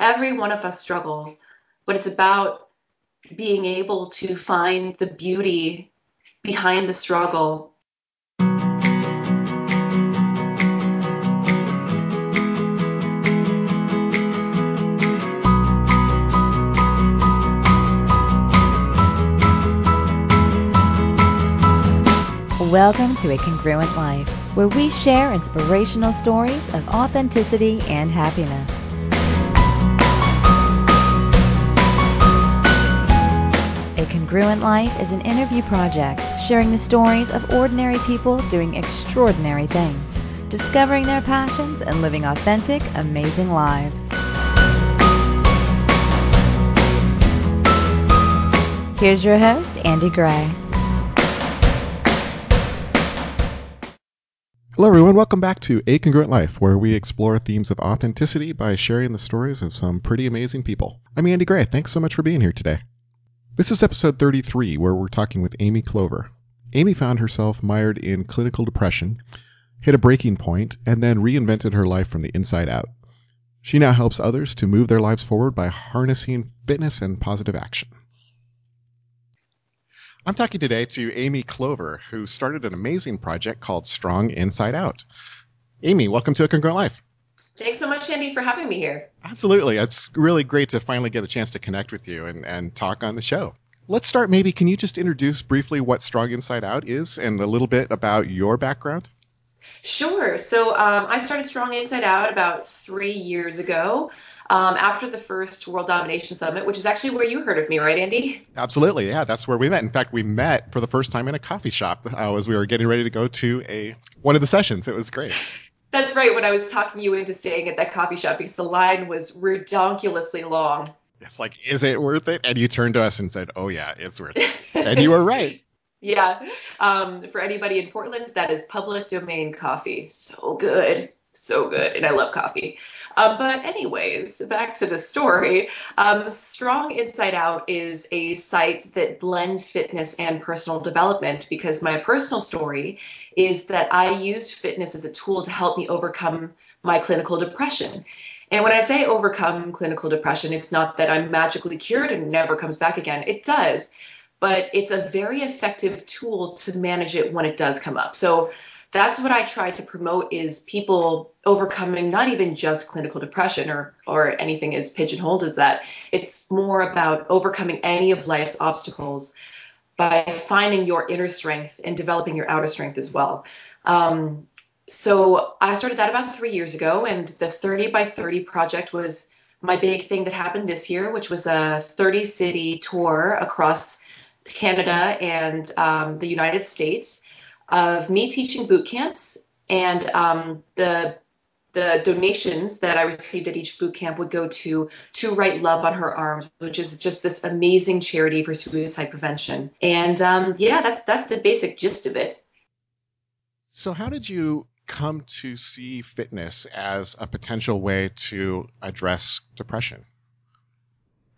Every 0.00 0.32
one 0.32 0.50
of 0.50 0.64
us 0.64 0.80
struggles, 0.80 1.38
but 1.84 1.94
it's 1.94 2.06
about 2.06 2.68
being 3.36 3.66
able 3.66 4.06
to 4.06 4.34
find 4.34 4.94
the 4.94 5.06
beauty 5.06 5.92
behind 6.42 6.88
the 6.88 6.94
struggle. 6.94 7.74
Welcome 22.70 23.16
to 23.16 23.32
A 23.32 23.36
Congruent 23.36 23.94
Life, 23.98 24.30
where 24.56 24.68
we 24.68 24.88
share 24.88 25.34
inspirational 25.34 26.14
stories 26.14 26.72
of 26.72 26.88
authenticity 26.88 27.82
and 27.82 28.10
happiness. 28.10 28.89
Congruent 34.10 34.60
Life 34.60 35.00
is 35.00 35.12
an 35.12 35.20
interview 35.20 35.62
project 35.62 36.20
sharing 36.40 36.72
the 36.72 36.78
stories 36.78 37.30
of 37.30 37.54
ordinary 37.54 37.96
people 37.98 38.38
doing 38.48 38.74
extraordinary 38.74 39.68
things, 39.68 40.18
discovering 40.48 41.06
their 41.06 41.20
passions, 41.20 41.80
and 41.80 42.02
living 42.02 42.24
authentic, 42.24 42.82
amazing 42.96 43.52
lives. 43.52 44.08
Here's 48.98 49.24
your 49.24 49.38
host, 49.38 49.78
Andy 49.84 50.10
Gray. 50.10 50.50
Hello, 54.74 54.88
everyone. 54.88 55.14
Welcome 55.14 55.40
back 55.40 55.60
to 55.60 55.82
A 55.86 56.00
Congruent 56.00 56.30
Life, 56.30 56.60
where 56.60 56.76
we 56.76 56.94
explore 56.94 57.38
themes 57.38 57.70
of 57.70 57.78
authenticity 57.78 58.52
by 58.52 58.74
sharing 58.74 59.12
the 59.12 59.18
stories 59.18 59.62
of 59.62 59.72
some 59.72 60.00
pretty 60.00 60.26
amazing 60.26 60.64
people. 60.64 61.00
I'm 61.16 61.28
Andy 61.28 61.44
Gray. 61.44 61.64
Thanks 61.64 61.92
so 61.92 62.00
much 62.00 62.16
for 62.16 62.24
being 62.24 62.40
here 62.40 62.52
today. 62.52 62.80
This 63.56 63.72
is 63.72 63.82
episode 63.82 64.18
33, 64.18 64.78
where 64.78 64.94
we're 64.94 65.08
talking 65.08 65.42
with 65.42 65.56
Amy 65.58 65.82
Clover. 65.82 66.30
Amy 66.72 66.94
found 66.94 67.18
herself 67.18 67.62
mired 67.62 67.98
in 67.98 68.24
clinical 68.24 68.64
depression, 68.64 69.20
hit 69.80 69.94
a 69.94 69.98
breaking 69.98 70.36
point, 70.36 70.76
and 70.86 71.02
then 71.02 71.18
reinvented 71.18 71.74
her 71.74 71.84
life 71.84 72.08
from 72.08 72.22
the 72.22 72.30
inside 72.32 72.68
out. 72.68 72.88
She 73.60 73.78
now 73.78 73.92
helps 73.92 74.20
others 74.20 74.54
to 74.54 74.68
move 74.68 74.86
their 74.88 75.00
lives 75.00 75.24
forward 75.24 75.50
by 75.50 75.66
harnessing 75.66 76.48
fitness 76.66 77.02
and 77.02 77.20
positive 77.20 77.56
action. 77.56 77.88
I'm 80.24 80.34
talking 80.34 80.60
today 80.60 80.84
to 80.86 81.12
Amy 81.12 81.42
Clover, 81.42 82.00
who 82.10 82.26
started 82.26 82.64
an 82.64 82.72
amazing 82.72 83.18
project 83.18 83.60
called 83.60 83.86
Strong 83.86 84.30
Inside 84.30 84.76
Out. 84.76 85.04
Amy, 85.82 86.06
welcome 86.08 86.34
to 86.34 86.44
A 86.44 86.48
Congruent 86.48 86.76
Life. 86.76 87.02
Thanks 87.56 87.78
so 87.78 87.88
much, 87.88 88.08
Andy, 88.08 88.32
for 88.32 88.40
having 88.40 88.68
me 88.68 88.76
here. 88.76 89.08
Absolutely. 89.24 89.76
It's 89.76 90.10
really 90.16 90.44
great 90.44 90.70
to 90.70 90.80
finally 90.80 91.10
get 91.10 91.24
a 91.24 91.26
chance 91.26 91.50
to 91.52 91.58
connect 91.58 91.92
with 91.92 92.08
you 92.08 92.26
and, 92.26 92.46
and 92.46 92.74
talk 92.74 93.02
on 93.02 93.16
the 93.16 93.22
show. 93.22 93.54
Let's 93.88 94.08
start 94.08 94.30
maybe. 94.30 94.52
Can 94.52 94.68
you 94.68 94.76
just 94.76 94.98
introduce 94.98 95.42
briefly 95.42 95.80
what 95.80 96.00
Strong 96.02 96.30
Inside 96.30 96.64
Out 96.64 96.88
is 96.88 97.18
and 97.18 97.40
a 97.40 97.46
little 97.46 97.66
bit 97.66 97.90
about 97.90 98.30
your 98.30 98.56
background? 98.56 99.10
Sure. 99.82 100.38
So 100.38 100.70
um, 100.76 101.06
I 101.08 101.18
started 101.18 101.44
Strong 101.44 101.74
Inside 101.74 102.04
Out 102.04 102.30
about 102.30 102.66
three 102.66 103.12
years 103.12 103.58
ago 103.58 104.10
um, 104.48 104.74
after 104.76 105.08
the 105.08 105.18
first 105.18 105.66
World 105.68 105.86
Domination 105.86 106.36
Summit, 106.36 106.66
which 106.66 106.76
is 106.76 106.86
actually 106.86 107.10
where 107.10 107.24
you 107.24 107.42
heard 107.42 107.58
of 107.58 107.68
me, 107.68 107.78
right, 107.78 107.98
Andy? 107.98 108.42
Absolutely. 108.56 109.08
Yeah, 109.08 109.24
that's 109.24 109.48
where 109.48 109.56
we 109.56 109.68
met. 109.68 109.82
In 109.82 109.90
fact, 109.90 110.12
we 110.12 110.22
met 110.22 110.72
for 110.72 110.80
the 110.80 110.88
first 110.88 111.12
time 111.12 111.28
in 111.28 111.34
a 111.34 111.38
coffee 111.38 111.70
shop 111.70 112.06
uh, 112.12 112.34
as 112.34 112.46
we 112.46 112.56
were 112.56 112.66
getting 112.66 112.86
ready 112.86 113.04
to 113.04 113.10
go 113.10 113.28
to 113.28 113.62
a 113.68 113.96
one 114.22 114.34
of 114.34 114.40
the 114.40 114.46
sessions. 114.46 114.88
It 114.88 114.94
was 114.94 115.10
great. 115.10 115.32
That's 115.90 116.14
right. 116.14 116.34
When 116.34 116.44
I 116.44 116.50
was 116.50 116.68
talking 116.68 117.00
you 117.00 117.14
into 117.14 117.34
staying 117.34 117.68
at 117.68 117.76
that 117.76 117.92
coffee 117.92 118.16
shop 118.16 118.38
because 118.38 118.54
the 118.54 118.64
line 118.64 119.08
was 119.08 119.32
redonkulously 119.32 120.48
long. 120.48 120.90
It's 121.20 121.38
like, 121.38 121.66
is 121.66 121.82
it 121.82 122.00
worth 122.00 122.28
it? 122.28 122.40
And 122.44 122.56
you 122.56 122.68
turned 122.68 122.94
to 122.94 123.02
us 123.02 123.18
and 123.18 123.30
said, 123.30 123.50
"Oh 123.56 123.68
yeah, 123.68 123.94
it's 123.98 124.20
worth 124.20 124.36
it." 124.36 124.56
And 124.74 124.98
you 125.00 125.10
were 125.10 125.24
right. 125.24 125.62
yeah. 126.00 126.48
Um, 126.78 127.28
for 127.28 127.40
anybody 127.40 127.78
in 127.78 127.88
Portland, 127.88 128.30
that 128.34 128.50
is 128.50 128.62
public 128.62 129.08
domain 129.08 129.52
coffee. 129.52 130.08
So 130.08 130.56
good 130.58 131.10
so 131.32 131.68
good 131.68 131.92
and 131.96 132.04
i 132.04 132.10
love 132.10 132.32
coffee. 132.32 132.78
Um, 133.16 133.38
but 133.38 133.64
anyways 133.64 134.40
back 134.42 134.74
to 134.74 134.86
the 134.86 134.98
story. 134.98 135.68
Um, 135.98 136.28
strong 136.28 136.90
inside 136.92 137.34
out 137.34 137.68
is 137.68 138.08
a 138.12 138.34
site 138.34 138.88
that 138.94 139.20
blends 139.20 139.68
fitness 139.68 140.14
and 140.14 140.42
personal 140.42 140.80
development 140.80 141.46
because 141.50 141.82
my 141.82 141.98
personal 141.98 142.40
story 142.40 142.98
is 143.36 143.66
that 143.66 143.92
i 143.94 144.10
used 144.10 144.58
fitness 144.58 144.94
as 144.94 145.04
a 145.04 145.12
tool 145.12 145.42
to 145.42 145.50
help 145.50 145.78
me 145.78 145.88
overcome 145.88 146.52
my 146.82 146.98
clinical 146.98 147.38
depression. 147.38 148.04
And 148.50 148.64
when 148.64 148.72
i 148.72 148.80
say 148.80 149.04
overcome 149.04 149.72
clinical 149.72 150.10
depression 150.10 150.52
it's 150.52 150.72
not 150.72 150.96
that 150.96 151.10
i'm 151.10 151.30
magically 151.30 151.76
cured 151.76 152.10
and 152.10 152.30
never 152.30 152.56
comes 152.56 152.76
back 152.76 152.98
again. 152.98 153.24
It 153.26 153.44
does 153.44 153.92
but 154.40 154.70
it's 154.72 154.90
a 154.90 155.08
very 155.10 155.42
effective 155.42 156.04
tool 156.06 156.54
to 156.54 156.76
manage 156.78 157.14
it 157.14 157.30
when 157.32 157.44
it 157.44 157.58
does 157.58 157.78
come 157.78 157.98
up. 157.98 158.16
So 158.16 158.50
that's 158.92 159.20
what 159.20 159.30
I 159.30 159.44
try 159.44 159.70
to 159.70 159.82
promote 159.82 160.32
is 160.32 160.60
people 160.60 161.32
overcoming 161.46 162.10
not 162.10 162.28
even 162.28 162.56
just 162.56 162.88
clinical 162.88 163.20
depression 163.20 163.70
or 163.70 163.94
or 164.06 164.40
anything 164.40 164.74
as 164.74 164.92
pigeonholed 164.92 165.44
as 165.44 165.56
that. 165.56 165.82
It's 166.10 166.50
more 166.50 166.82
about 166.82 167.26
overcoming 167.30 167.78
any 167.80 168.10
of 168.10 168.26
life's 168.26 168.56
obstacles 168.60 169.34
by 169.96 170.22
finding 170.22 170.84
your 170.84 171.06
inner 171.08 171.28
strength 171.28 171.80
and 171.84 171.96
developing 171.96 172.34
your 172.34 172.50
outer 172.50 172.66
strength 172.66 172.98
as 172.98 173.12
well. 173.12 173.44
Um, 173.84 174.48
so 174.88 175.54
I 175.60 175.74
started 175.74 175.98
that 175.98 176.10
about 176.10 176.34
three 176.34 176.50
years 176.50 176.74
ago, 176.74 177.06
and 177.06 177.28
the 177.38 177.46
30 177.46 177.88
by 177.88 178.04
30 178.04 178.40
project 178.44 178.92
was 178.92 179.30
my 179.62 179.76
big 179.76 180.02
thing 180.02 180.24
that 180.24 180.32
happened 180.32 180.68
this 180.68 180.90
year, 180.90 181.12
which 181.12 181.30
was 181.30 181.46
a 181.46 181.80
30 181.80 182.24
city 182.24 182.78
tour 182.78 183.38
across 183.40 184.04
Canada 184.44 185.16
and 185.20 185.70
um, 185.76 186.18
the 186.18 186.26
United 186.26 186.64
States 186.64 187.22
of 187.70 188.10
me 188.10 188.30
teaching 188.30 188.66
boot 188.66 188.86
camps 188.86 189.48
and 189.68 190.04
um, 190.10 190.62
the 190.74 191.18
the 191.72 192.02
donations 192.04 192.80
that 192.80 192.98
I 192.98 193.02
received 193.02 193.46
at 193.46 193.56
each 193.56 193.78
boot 193.78 193.94
camp 193.94 194.18
would 194.18 194.30
go 194.30 194.48
to 194.48 194.90
to 195.14 195.34
write 195.34 195.62
love 195.62 195.84
on 195.84 195.94
her 195.94 196.14
arms, 196.14 196.50
which 196.58 196.78
is 196.78 196.98
just 196.98 197.22
this 197.22 197.44
amazing 197.44 198.00
charity 198.00 198.42
for 198.42 198.54
suicide 198.54 199.10
prevention. 199.10 199.70
And 199.80 200.20
um, 200.20 200.54
yeah, 200.58 200.82
that's 200.82 201.04
that's 201.04 201.26
the 201.26 201.38
basic 201.38 201.78
gist 201.78 202.06
of 202.06 202.16
it. 202.16 202.42
So, 203.64 203.92
how 203.92 204.08
did 204.08 204.28
you 204.28 204.66
come 204.86 205.22
to 205.40 205.56
see 205.56 206.02
fitness 206.02 206.64
as 206.64 207.14
a 207.18 207.26
potential 207.26 207.80
way 207.80 208.10
to 208.16 208.66
address 208.82 209.40
depression? 209.54 210.04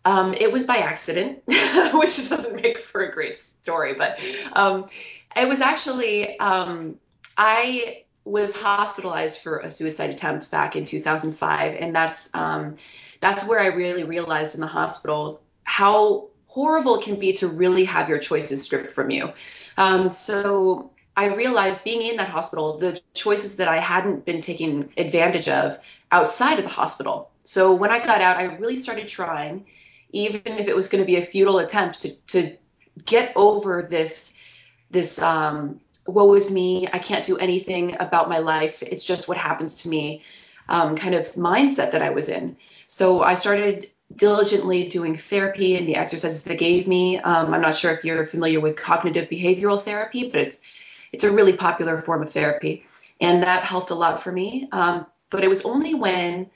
Um, 0.05 0.33
it 0.33 0.51
was 0.51 0.65
by 0.65 0.77
accident, 0.77 1.43
which 1.47 2.29
doesn't 2.29 2.61
make 2.61 2.79
for 2.79 3.03
a 3.03 3.11
great 3.11 3.37
story, 3.37 3.93
but 3.93 4.19
um, 4.51 4.87
it 5.35 5.47
was 5.47 5.61
actually 5.61 6.37
um, 6.39 6.97
I 7.37 8.03
was 8.25 8.55
hospitalized 8.55 9.41
for 9.41 9.59
a 9.59 9.69
suicide 9.69 10.09
attempt 10.09 10.49
back 10.49 10.75
in 10.75 10.85
2005, 10.85 11.75
and 11.75 11.95
that's 11.95 12.33
um, 12.33 12.75
that's 13.19 13.45
where 13.45 13.59
I 13.59 13.67
really 13.67 14.03
realized 14.03 14.55
in 14.55 14.61
the 14.61 14.67
hospital 14.67 15.41
how 15.63 16.27
horrible 16.47 16.99
it 16.99 17.03
can 17.03 17.19
be 17.19 17.33
to 17.33 17.47
really 17.47 17.85
have 17.85 18.09
your 18.09 18.19
choices 18.19 18.61
stripped 18.61 18.91
from 18.91 19.09
you. 19.09 19.31
Um, 19.77 20.07
so 20.07 20.91
I 21.17 21.25
realized 21.27 21.83
being 21.83 22.01
in 22.01 22.17
that 22.17 22.29
hospital, 22.29 22.77
the 22.77 22.99
choices 23.13 23.57
that 23.57 23.67
I 23.67 23.79
hadn't 23.79 24.25
been 24.25 24.41
taking 24.41 24.91
advantage 24.97 25.47
of 25.47 25.79
outside 26.11 26.59
of 26.59 26.65
the 26.65 26.69
hospital. 26.69 27.31
So 27.43 27.73
when 27.73 27.91
I 27.91 27.99
got 27.99 28.21
out, 28.21 28.37
I 28.37 28.43
really 28.43 28.75
started 28.75 29.07
trying 29.07 29.65
even 30.11 30.41
if 30.45 30.67
it 30.67 30.75
was 30.75 30.87
going 30.87 31.01
to 31.01 31.05
be 31.05 31.17
a 31.17 31.21
futile 31.21 31.57
attempt 31.57 32.01
to 32.01 32.15
to 32.27 32.55
get 33.05 33.33
over 33.35 33.81
this 33.81 34.37
this 34.93 35.21
um, 35.21 35.79
woe 36.07 36.33
is 36.33 36.51
me 36.51 36.87
i 36.93 36.99
can't 36.99 37.25
do 37.25 37.37
anything 37.37 37.95
about 37.99 38.29
my 38.29 38.39
life 38.39 38.81
it's 38.83 39.03
just 39.03 39.27
what 39.27 39.37
happens 39.37 39.75
to 39.81 39.89
me 39.89 40.21
um, 40.69 40.95
kind 40.95 41.15
of 41.15 41.25
mindset 41.33 41.91
that 41.91 42.01
i 42.01 42.09
was 42.09 42.29
in 42.29 42.55
so 42.87 43.23
i 43.23 43.33
started 43.33 43.89
diligently 44.15 44.87
doing 44.87 45.15
therapy 45.15 45.75
and 45.75 45.87
the 45.87 45.95
exercises 45.95 46.43
they 46.43 46.55
gave 46.55 46.87
me 46.87 47.17
um, 47.19 47.53
i'm 47.53 47.61
not 47.61 47.75
sure 47.75 47.91
if 47.91 48.03
you're 48.05 48.25
familiar 48.25 48.59
with 48.59 48.75
cognitive 48.77 49.29
behavioral 49.29 49.81
therapy 49.81 50.29
but 50.29 50.39
it's 50.39 50.61
it's 51.11 51.23
a 51.23 51.31
really 51.31 51.53
popular 51.55 52.01
form 52.01 52.21
of 52.21 52.31
therapy 52.31 52.83
and 53.21 53.43
that 53.43 53.63
helped 53.63 53.89
a 53.89 53.95
lot 53.95 54.21
for 54.21 54.31
me 54.31 54.67
um, 54.71 55.05
but 55.29 55.43
it 55.43 55.49
was 55.49 55.65
only 55.65 55.93
when 55.93 56.49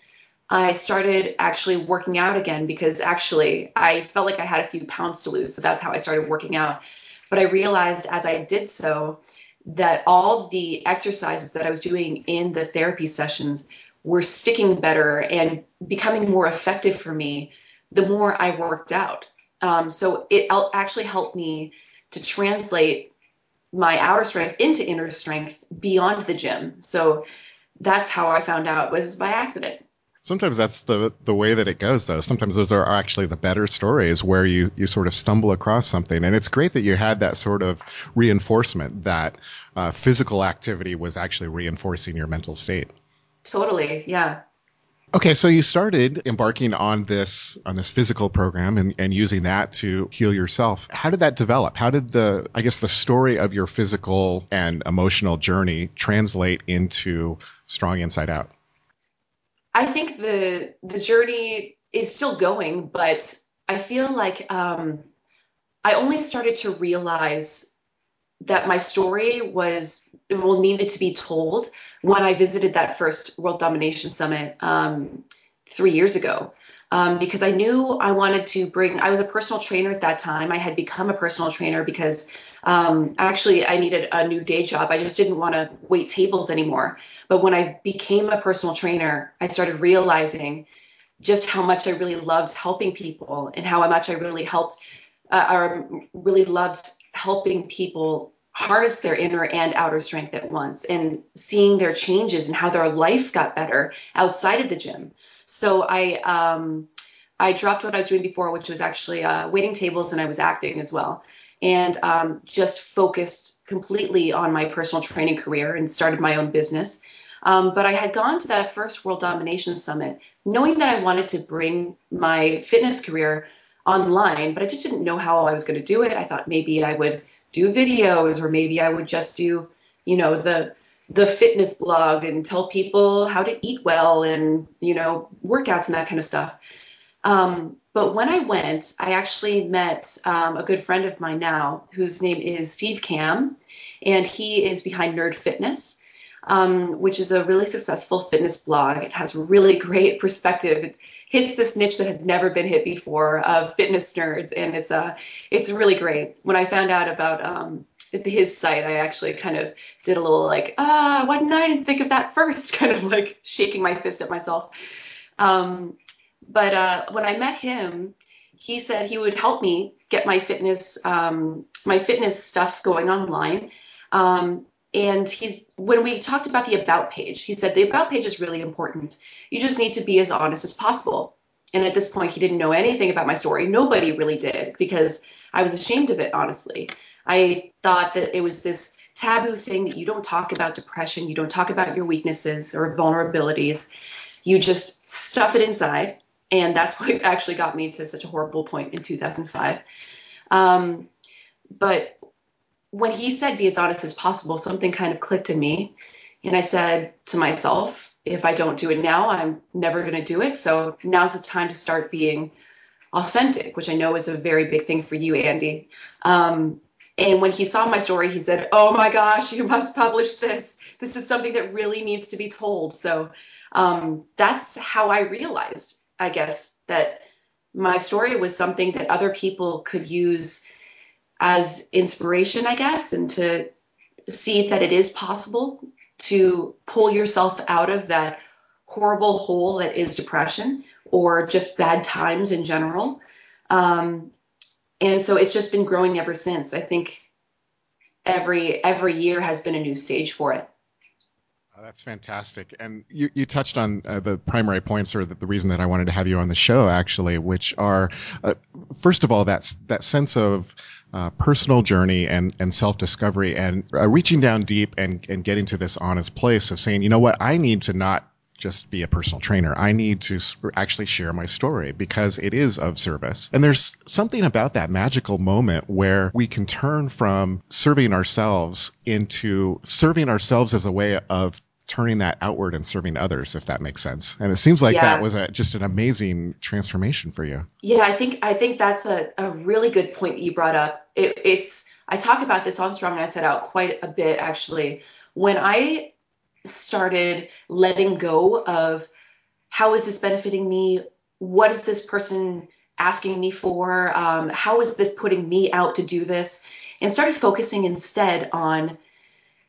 I 0.49 0.71
started 0.71 1.35
actually 1.39 1.75
working 1.75 2.17
out 2.17 2.37
again 2.37 2.67
because 2.67 3.01
actually 3.01 3.71
I 3.75 4.01
felt 4.01 4.25
like 4.25 4.39
I 4.39 4.45
had 4.45 4.61
a 4.61 4.63
few 4.63 4.85
pounds 4.85 5.23
to 5.23 5.29
lose. 5.29 5.53
So 5.53 5.61
that's 5.61 5.81
how 5.81 5.91
I 5.91 5.97
started 5.97 6.29
working 6.29 6.55
out. 6.55 6.83
But 7.29 7.39
I 7.39 7.43
realized 7.43 8.07
as 8.09 8.25
I 8.25 8.43
did 8.43 8.67
so 8.67 9.19
that 9.65 10.03
all 10.07 10.47
the 10.47 10.85
exercises 10.85 11.51
that 11.51 11.65
I 11.65 11.69
was 11.69 11.81
doing 11.81 12.23
in 12.27 12.53
the 12.53 12.65
therapy 12.65 13.07
sessions 13.07 13.67
were 14.03 14.21
sticking 14.21 14.79
better 14.79 15.21
and 15.23 15.63
becoming 15.87 16.29
more 16.29 16.47
effective 16.47 16.99
for 16.99 17.13
me 17.13 17.51
the 17.91 18.07
more 18.07 18.41
I 18.41 18.55
worked 18.55 18.91
out. 18.91 19.25
Um, 19.61 19.89
so 19.89 20.27
it 20.29 20.47
actually 20.73 21.05
helped 21.05 21.35
me 21.35 21.73
to 22.11 22.21
translate 22.21 23.13
my 23.73 23.99
outer 23.99 24.23
strength 24.23 24.55
into 24.59 24.85
inner 24.85 25.11
strength 25.11 25.63
beyond 25.79 26.25
the 26.25 26.33
gym. 26.33 26.79
So 26.79 27.25
that's 27.79 28.09
how 28.09 28.29
I 28.29 28.41
found 28.41 28.67
out 28.67 28.91
was 28.91 29.15
by 29.15 29.29
accident. 29.29 29.86
Sometimes 30.27 30.57
that's 30.57 30.81
the 30.81 31.13
the 31.23 31.33
way 31.33 31.53
that 31.53 31.69
it 31.69 31.79
goes, 31.79 32.05
though. 32.05 32.19
Sometimes 32.19 32.55
those 32.55 32.73
are 32.73 32.85
actually 32.85 33.27
the 33.27 33.37
better 33.37 33.65
stories 33.65 34.21
where 34.21 34.45
you 34.45 34.71
you 34.75 34.85
sort 34.85 35.07
of 35.07 35.13
stumble 35.13 35.53
across 35.53 35.87
something, 35.87 36.21
and 36.21 36.35
it's 36.35 36.49
great 36.49 36.73
that 36.73 36.81
you 36.81 36.97
had 36.97 37.21
that 37.21 37.37
sort 37.37 37.61
of 37.61 37.81
reinforcement 38.13 39.05
that 39.05 39.37
uh, 39.77 39.91
physical 39.91 40.43
activity 40.43 40.95
was 40.95 41.15
actually 41.15 41.47
reinforcing 41.47 42.17
your 42.17 42.27
mental 42.27 42.57
state. 42.57 42.89
Totally, 43.45 44.03
yeah. 44.05 44.41
Okay, 45.13 45.33
so 45.33 45.47
you 45.47 45.61
started 45.61 46.23
embarking 46.27 46.73
on 46.73 47.05
this 47.05 47.57
on 47.65 47.77
this 47.77 47.89
physical 47.89 48.29
program 48.29 48.77
and, 48.77 48.95
and 48.99 49.13
using 49.13 49.43
that 49.43 49.71
to 49.79 50.09
heal 50.11 50.33
yourself. 50.33 50.89
How 50.91 51.09
did 51.09 51.21
that 51.21 51.37
develop? 51.37 51.77
How 51.77 51.89
did 51.89 52.11
the 52.11 52.47
I 52.53 52.63
guess 52.63 52.81
the 52.81 52.89
story 52.89 53.39
of 53.39 53.53
your 53.53 53.65
physical 53.65 54.45
and 54.51 54.83
emotional 54.85 55.37
journey 55.37 55.87
translate 55.95 56.63
into 56.67 57.37
Strong 57.65 58.01
Inside 58.01 58.29
Out? 58.29 58.51
I 59.77 59.85
think 59.85 60.19
the 60.19 60.73
the 60.81 60.97
journey 60.97 61.77
is 61.93 62.13
still 62.13 62.35
going, 62.35 62.87
but 62.87 63.37
I 63.69 63.77
feel 63.77 64.11
like 64.11 64.51
um, 64.51 65.03
I 65.83 65.93
only 65.93 66.19
started 66.19 66.55
to 66.57 66.71
realize 66.71 67.69
that 68.45 68.67
my 68.67 68.79
story 68.79 69.41
was 69.41 70.15
well 70.31 70.59
needed 70.59 70.89
to 70.89 70.99
be 70.99 71.13
told 71.13 71.67
when 72.01 72.23
I 72.23 72.33
visited 72.33 72.73
that 72.73 72.97
first 72.97 73.37
World 73.37 73.59
Domination 73.59 74.09
Summit 74.09 74.57
um, 74.61 75.23
three 75.69 75.91
years 75.91 76.15
ago. 76.15 76.53
Um, 76.89 77.19
because 77.19 77.43
I 77.43 77.51
knew 77.51 77.97
I 77.99 78.13
wanted 78.13 78.45
to 78.47 78.67
bring, 78.67 79.01
I 79.01 79.09
was 79.09 79.19
a 79.19 79.25
personal 79.25 79.61
trainer 79.61 79.91
at 79.91 80.01
that 80.01 80.19
time. 80.19 80.53
I 80.53 80.57
had 80.57 80.75
become 80.75 81.09
a 81.09 81.13
personal 81.13 81.51
trainer 81.51 81.83
because 81.83 82.31
um, 82.67 83.15
actually 83.17 83.65
I 83.65 83.77
needed 83.77 84.09
a 84.11 84.27
new 84.27 84.41
day 84.41 84.63
job. 84.63 84.91
I 84.91 84.97
just 84.97 85.15
didn't 85.15 85.37
want 85.37 85.53
to 85.53 85.69
wait 85.87 86.09
tables 86.09 86.49
anymore. 86.49 86.97
But 87.29 87.41
when 87.41 87.53
I 87.53 87.79
became 87.81 88.29
a 88.29 88.41
personal 88.41 88.75
trainer, 88.75 89.33
I 89.39 89.47
started 89.47 89.79
realizing 89.79 90.65
just 91.21 91.49
how 91.49 91.63
much 91.63 91.87
I 91.87 91.91
really 91.91 92.17
loved 92.17 92.53
helping 92.53 92.91
people 92.91 93.51
and 93.53 93.65
how 93.65 93.87
much 93.87 94.09
I 94.09 94.15
really 94.15 94.43
helped, 94.43 94.75
uh, 95.31 95.47
or 95.49 96.01
really 96.13 96.43
loved 96.43 96.91
helping 97.13 97.69
people 97.69 98.33
harness 98.51 98.99
their 98.99 99.15
inner 99.15 99.45
and 99.45 99.73
outer 99.75 100.01
strength 100.01 100.33
at 100.33 100.51
once 100.51 100.83
and 100.83 101.23
seeing 101.35 101.77
their 101.77 101.93
changes 101.93 102.47
and 102.47 102.55
how 102.55 102.69
their 102.69 102.89
life 102.89 103.31
got 103.31 103.55
better 103.55 103.93
outside 104.13 104.59
of 104.59 104.67
the 104.67 104.75
gym. 104.75 105.11
So 105.45 105.83
I 105.83 106.19
um, 106.21 106.89
I 107.39 107.53
dropped 107.53 107.85
what 107.85 107.93
I 107.93 107.99
was 107.99 108.09
doing 108.09 108.23
before, 108.23 108.51
which 108.51 108.67
was 108.67 108.81
actually 108.81 109.23
uh, 109.23 109.47
waiting 109.47 109.73
tables, 109.73 110.11
and 110.11 110.19
I 110.19 110.25
was 110.25 110.39
acting 110.39 110.81
as 110.81 110.91
well, 110.91 111.23
and 111.61 111.97
um, 112.03 112.41
just 112.45 112.81
focused 112.81 113.65
completely 113.65 114.31
on 114.31 114.53
my 114.53 114.65
personal 114.65 115.01
training 115.01 115.37
career 115.37 115.75
and 115.75 115.89
started 115.89 116.19
my 116.19 116.35
own 116.35 116.51
business. 116.51 117.03
Um, 117.43 117.73
but 117.73 117.85
I 117.85 117.93
had 117.93 118.13
gone 118.13 118.39
to 118.39 118.47
that 118.49 118.73
first 118.73 119.05
World 119.05 119.19
Domination 119.19 119.75
Summit 119.75 120.19
knowing 120.45 120.79
that 120.79 120.95
I 120.95 121.01
wanted 121.01 121.27
to 121.29 121.39
bring 121.39 121.95
my 122.11 122.59
fitness 122.59 122.99
career 122.99 123.47
online, 123.85 124.53
but 124.53 124.63
I 124.63 124.67
just 124.67 124.83
didn't 124.83 125.03
know 125.03 125.17
how 125.17 125.45
I 125.45 125.53
was 125.53 125.63
going 125.63 125.79
to 125.79 125.85
do 125.85 126.03
it. 126.03 126.13
I 126.13 126.23
thought 126.23 126.47
maybe 126.47 126.83
I 126.83 126.93
would 126.95 127.21
do 127.51 127.73
videos 127.73 128.41
or 128.41 128.49
maybe 128.49 128.81
I 128.81 128.89
would 128.89 129.07
just 129.07 129.37
do, 129.37 129.69
you 130.05 130.17
know, 130.17 130.39
the 130.39 130.75
the 131.09 131.25
fitness 131.25 131.75
blog 131.75 132.25
and 132.25 132.45
tell 132.45 132.67
people 132.67 133.27
how 133.29 133.41
to 133.41 133.65
eat 133.65 133.85
well 133.85 134.23
and, 134.23 134.67
you 134.81 134.93
know, 134.93 135.29
workouts 135.45 135.85
and 135.85 135.95
that 135.95 136.07
kind 136.07 136.19
of 136.19 136.25
stuff. 136.25 136.59
Um, 137.23 137.77
but 137.93 138.13
when 138.13 138.29
I 138.29 138.39
went, 138.39 138.93
I 138.99 139.13
actually 139.13 139.65
met 139.67 140.17
um, 140.25 140.57
a 140.57 140.63
good 140.63 140.81
friend 140.81 141.05
of 141.05 141.19
mine 141.19 141.39
now 141.39 141.83
whose 141.93 142.21
name 142.21 142.41
is 142.41 142.71
Steve 142.71 143.01
Kamb, 143.01 143.57
and 144.03 144.25
he 144.25 144.65
is 144.65 144.83
behind 144.83 145.17
Nerd 145.17 145.35
Fitness. 145.35 146.03
Um, 146.49 147.01
which 147.01 147.19
is 147.19 147.33
a 147.33 147.43
really 147.43 147.65
successful 147.65 148.21
fitness 148.21 148.55
blog. 148.55 149.03
It 149.03 149.11
has 149.11 149.35
really 149.35 149.77
great 149.77 150.21
perspective. 150.21 150.81
It 150.81 150.97
hits 151.27 151.55
this 151.55 151.75
niche 151.75 151.97
that 151.97 152.07
had 152.07 152.25
never 152.25 152.49
been 152.49 152.67
hit 152.67 152.85
before 152.85 153.39
of 153.39 153.73
fitness 153.73 154.13
nerds, 154.13 154.53
and 154.55 154.73
it's 154.73 154.89
uh, 154.89 155.17
it's 155.51 155.71
really 155.71 155.95
great. 155.95 156.37
When 156.43 156.55
I 156.55 156.63
found 156.63 156.89
out 156.89 157.09
about 157.09 157.43
um, 157.43 157.85
his 158.11 158.57
site, 158.57 158.85
I 158.85 158.97
actually 158.97 159.33
kind 159.33 159.57
of 159.57 159.73
did 160.03 160.17
a 160.17 160.21
little 160.21 160.45
like, 160.45 160.73
ah, 160.77 161.23
why 161.25 161.39
didn't 161.39 161.53
I 161.53 161.83
think 161.83 162.01
of 162.01 162.09
that 162.09 162.33
first? 162.33 162.73
Kind 162.77 162.93
of 162.93 163.03
like 163.03 163.39
shaking 163.43 163.81
my 163.81 163.95
fist 163.95 164.21
at 164.21 164.29
myself. 164.29 164.69
Um, 165.39 165.97
but 166.47 166.73
uh, 166.73 167.05
when 167.11 167.25
I 167.25 167.37
met 167.37 167.57
him, 167.57 168.13
he 168.53 168.79
said 168.79 169.07
he 169.07 169.17
would 169.17 169.35
help 169.35 169.61
me 169.61 169.93
get 170.09 170.25
my 170.25 170.39
fitness 170.39 170.97
um, 171.05 171.65
my 171.85 171.99
fitness 171.99 172.43
stuff 172.43 172.83
going 172.83 173.09
online. 173.09 173.71
Um, 174.11 174.65
and 174.93 175.29
he's 175.29 175.63
when 175.75 176.03
we 176.03 176.19
talked 176.19 176.47
about 176.47 176.65
the 176.65 176.81
about 176.81 177.11
page, 177.11 177.43
he 177.43 177.53
said 177.53 177.75
the 177.75 177.87
about 177.87 178.09
page 178.09 178.25
is 178.25 178.39
really 178.39 178.61
important. 178.61 179.17
You 179.51 179.59
just 179.59 179.79
need 179.79 179.93
to 179.93 180.03
be 180.03 180.19
as 180.19 180.31
honest 180.31 180.63
as 180.63 180.73
possible. 180.73 181.35
And 181.73 181.85
at 181.85 181.93
this 181.93 182.09
point, 182.09 182.31
he 182.31 182.39
didn't 182.39 182.57
know 182.57 182.71
anything 182.71 183.11
about 183.11 183.27
my 183.27 183.33
story. 183.33 183.67
Nobody 183.67 184.13
really 184.13 184.37
did 184.37 184.75
because 184.77 185.21
I 185.53 185.63
was 185.63 185.73
ashamed 185.73 186.09
of 186.09 186.19
it, 186.19 186.33
honestly. 186.33 186.89
I 187.25 187.71
thought 187.83 188.13
that 188.13 188.35
it 188.35 188.41
was 188.41 188.63
this 188.63 188.95
taboo 189.15 189.55
thing 189.55 189.85
that 189.85 189.97
you 189.97 190.05
don't 190.05 190.23
talk 190.23 190.53
about 190.53 190.75
depression, 190.75 191.27
you 191.27 191.35
don't 191.35 191.51
talk 191.51 191.69
about 191.69 191.95
your 191.95 192.05
weaknesses 192.05 192.73
or 192.73 192.95
vulnerabilities. 192.95 193.89
You 194.43 194.59
just 194.59 195.09
stuff 195.09 195.55
it 195.55 195.61
inside. 195.61 196.21
And 196.51 196.75
that's 196.75 196.95
what 196.99 197.21
actually 197.23 197.55
got 197.55 197.75
me 197.75 197.91
to 197.91 198.05
such 198.05 198.23
a 198.23 198.27
horrible 198.27 198.63
point 198.63 198.93
in 198.93 199.03
2005. 199.03 199.81
Um, 200.51 201.09
but 201.79 202.17
when 202.91 203.11
he 203.11 203.31
said 203.31 203.57
be 203.57 203.67
as 203.67 203.77
honest 203.77 204.03
as 204.03 204.13
possible, 204.13 204.57
something 204.57 204.91
kind 204.91 205.13
of 205.13 205.19
clicked 205.19 205.49
in 205.49 205.59
me. 205.59 205.95
And 206.43 206.55
I 206.55 206.61
said 206.61 207.13
to 207.27 207.37
myself, 207.37 208.15
if 208.23 208.45
I 208.45 208.53
don't 208.53 208.77
do 208.77 208.89
it 208.91 209.01
now, 209.01 209.29
I'm 209.29 209.61
never 209.73 210.01
going 210.01 210.15
to 210.15 210.23
do 210.23 210.41
it. 210.41 210.57
So 210.57 210.97
now's 211.03 211.33
the 211.33 211.39
time 211.39 211.67
to 211.69 211.73
start 211.73 212.11
being 212.11 212.51
authentic, 213.13 213.75
which 213.75 213.89
I 213.89 213.95
know 213.95 214.15
is 214.15 214.27
a 214.27 214.37
very 214.37 214.65
big 214.65 214.83
thing 214.83 215.01
for 215.01 215.15
you, 215.15 215.35
Andy. 215.35 215.89
Um, 216.23 216.81
and 217.17 217.41
when 217.41 217.51
he 217.51 217.65
saw 217.65 217.87
my 217.87 217.97
story, 217.97 218.29
he 218.29 218.39
said, 218.39 218.69
Oh 218.71 218.93
my 218.93 219.09
gosh, 219.09 219.51
you 219.51 219.63
must 219.63 219.95
publish 219.95 220.35
this. 220.35 220.77
This 220.99 221.15
is 221.15 221.27
something 221.27 221.53
that 221.53 221.73
really 221.73 222.03
needs 222.03 222.27
to 222.29 222.37
be 222.37 222.49
told. 222.49 222.93
So 222.93 223.29
um, 223.71 224.23
that's 224.35 224.77
how 224.77 225.09
I 225.09 225.21
realized, 225.21 226.01
I 226.19 226.29
guess, 226.29 226.75
that 226.87 227.21
my 227.73 227.97
story 227.97 228.35
was 228.35 228.55
something 228.55 228.93
that 228.93 229.09
other 229.09 229.31
people 229.33 229.79
could 229.79 230.09
use 230.09 230.63
as 231.39 231.87
inspiration, 231.91 232.65
I 232.65 232.75
guess, 232.75 233.13
and 233.13 233.29
to 233.31 233.69
see 234.27 234.69
that 234.69 234.81
it 234.81 234.91
is 234.91 235.09
possible 235.11 235.79
to 236.17 236.75
pull 236.85 237.11
yourself 237.11 237.61
out 237.67 237.89
of 237.89 238.07
that 238.07 238.39
horrible 238.85 239.37
hole 239.37 239.77
that 239.77 239.95
is 239.95 240.15
depression 240.15 240.83
or 241.05 241.45
just 241.45 241.77
bad 241.77 242.03
times 242.03 242.51
in 242.51 242.63
general. 242.63 243.21
Um, 243.69 244.31
and 244.99 245.21
so 245.21 245.37
it's 245.37 245.53
just 245.53 245.71
been 245.71 245.85
growing 245.85 246.17
ever 246.17 246.33
since. 246.33 246.73
I 246.73 246.81
think 246.81 247.21
every 248.25 248.83
every 248.83 249.13
year 249.13 249.39
has 249.39 249.61
been 249.61 249.75
a 249.75 249.79
new 249.79 249.95
stage 249.95 250.33
for 250.33 250.53
it. 250.53 250.67
Oh, 251.79 251.83
that's 251.83 252.01
fantastic. 252.01 252.73
And 252.79 253.05
you, 253.07 253.29
you 253.35 253.45
touched 253.45 253.77
on 253.77 254.01
uh, 254.03 254.19
the 254.19 254.39
primary 254.39 254.81
points 254.81 255.15
or 255.15 255.25
the, 255.25 255.35
the, 255.35 255.45
reason 255.45 255.69
that 255.69 255.79
I 255.79 255.85
wanted 255.85 256.05
to 256.05 256.11
have 256.11 256.27
you 256.27 256.39
on 256.39 256.47
the 256.47 256.55
show, 256.55 256.89
actually, 256.89 257.37
which 257.37 257.75
are, 257.77 258.09
uh, 258.43 258.55
first 258.99 259.23
of 259.23 259.31
all, 259.31 259.45
that's 259.45 259.73
that 259.85 260.01
sense 260.01 260.37
of 260.37 260.73
uh, 261.13 261.29
personal 261.31 261.83
journey 261.83 262.27
and, 262.27 262.55
and 262.59 262.73
self 262.73 262.97
discovery 262.97 263.55
and 263.55 263.83
uh, 263.93 264.09
reaching 264.09 264.39
down 264.39 264.63
deep 264.63 264.95
and, 264.97 265.23
and 265.29 265.43
getting 265.43 265.67
to 265.67 265.77
this 265.77 265.97
honest 265.97 266.33
place 266.33 266.71
of 266.71 266.79
saying, 266.79 267.03
you 267.03 267.09
know 267.09 267.19
what, 267.19 267.37
I 267.39 267.57
need 267.57 267.83
to 267.83 267.93
not 267.93 268.27
just 268.57 268.89
be 268.89 269.03
a 269.03 269.07
personal 269.07 269.39
trainer. 269.39 269.77
I 269.77 269.91
need 269.91 270.21
to 270.21 270.39
actually 270.75 271.05
share 271.05 271.31
my 271.31 271.45
story 271.45 271.91
because 271.91 272.39
it 272.39 272.55
is 272.55 272.79
of 272.79 272.97
service. 272.97 273.51
And 273.53 273.63
there's 273.63 273.95
something 274.07 274.43
about 274.43 274.73
that 274.73 274.89
magical 274.89 275.37
moment 275.37 275.83
where 275.87 276.31
we 276.33 276.47
can 276.47 276.65
turn 276.65 277.09
from 277.09 277.61
serving 277.69 278.13
ourselves 278.13 278.91
into 279.05 279.79
serving 279.83 280.27
ourselves 280.27 280.73
as 280.73 280.85
a 280.85 280.91
way 280.91 281.19
of 281.29 281.61
turning 281.87 282.17
that 282.17 282.37
outward 282.41 282.75
and 282.75 282.85
serving 282.85 283.17
others 283.17 283.55
if 283.55 283.65
that 283.67 283.81
makes 283.81 284.01
sense. 284.01 284.37
And 284.39 284.51
it 284.51 284.57
seems 284.57 284.81
like 284.81 284.95
yeah. 284.95 285.15
that 285.15 285.21
was 285.21 285.35
a, 285.35 285.47
just 285.47 285.73
an 285.73 285.83
amazing 285.83 286.55
transformation 286.59 287.31
for 287.31 287.43
you. 287.43 287.65
Yeah 287.81 288.03
i 288.03 288.11
think 288.11 288.39
i 288.41 288.53
think 288.53 288.77
that's 288.77 289.05
a, 289.05 289.29
a 289.37 289.51
really 289.51 289.89
good 289.89 290.13
point 290.13 290.35
that 290.35 290.41
you 290.41 290.53
brought 290.53 290.75
up. 290.75 291.07
It, 291.15 291.39
it's 291.43 291.85
i 292.07 292.17
talk 292.17 292.41
about 292.41 292.63
this 292.63 292.79
on 292.79 292.93
strong 292.93 293.17
inside 293.19 293.43
out 293.43 293.61
quite 293.61 293.99
a 294.03 294.07
bit 294.07 294.39
actually. 294.39 295.01
When 295.33 295.57
i 295.57 296.13
started 296.65 297.49
letting 297.69 298.15
go 298.15 298.61
of 298.63 299.07
how 299.69 299.93
is 299.93 300.05
this 300.05 300.19
benefiting 300.19 300.67
me? 300.67 301.01
What 301.39 301.71
is 301.71 301.85
this 301.85 302.05
person 302.05 302.67
asking 302.97 303.39
me 303.39 303.51
for? 303.51 304.15
Um, 304.17 304.49
how 304.49 304.81
is 304.81 304.95
this 304.95 305.13
putting 305.13 305.47
me 305.47 305.71
out 305.71 305.95
to 305.95 306.03
do 306.03 306.25
this? 306.25 306.65
And 306.99 307.13
started 307.13 307.35
focusing 307.35 307.83
instead 307.83 308.49
on 308.51 308.97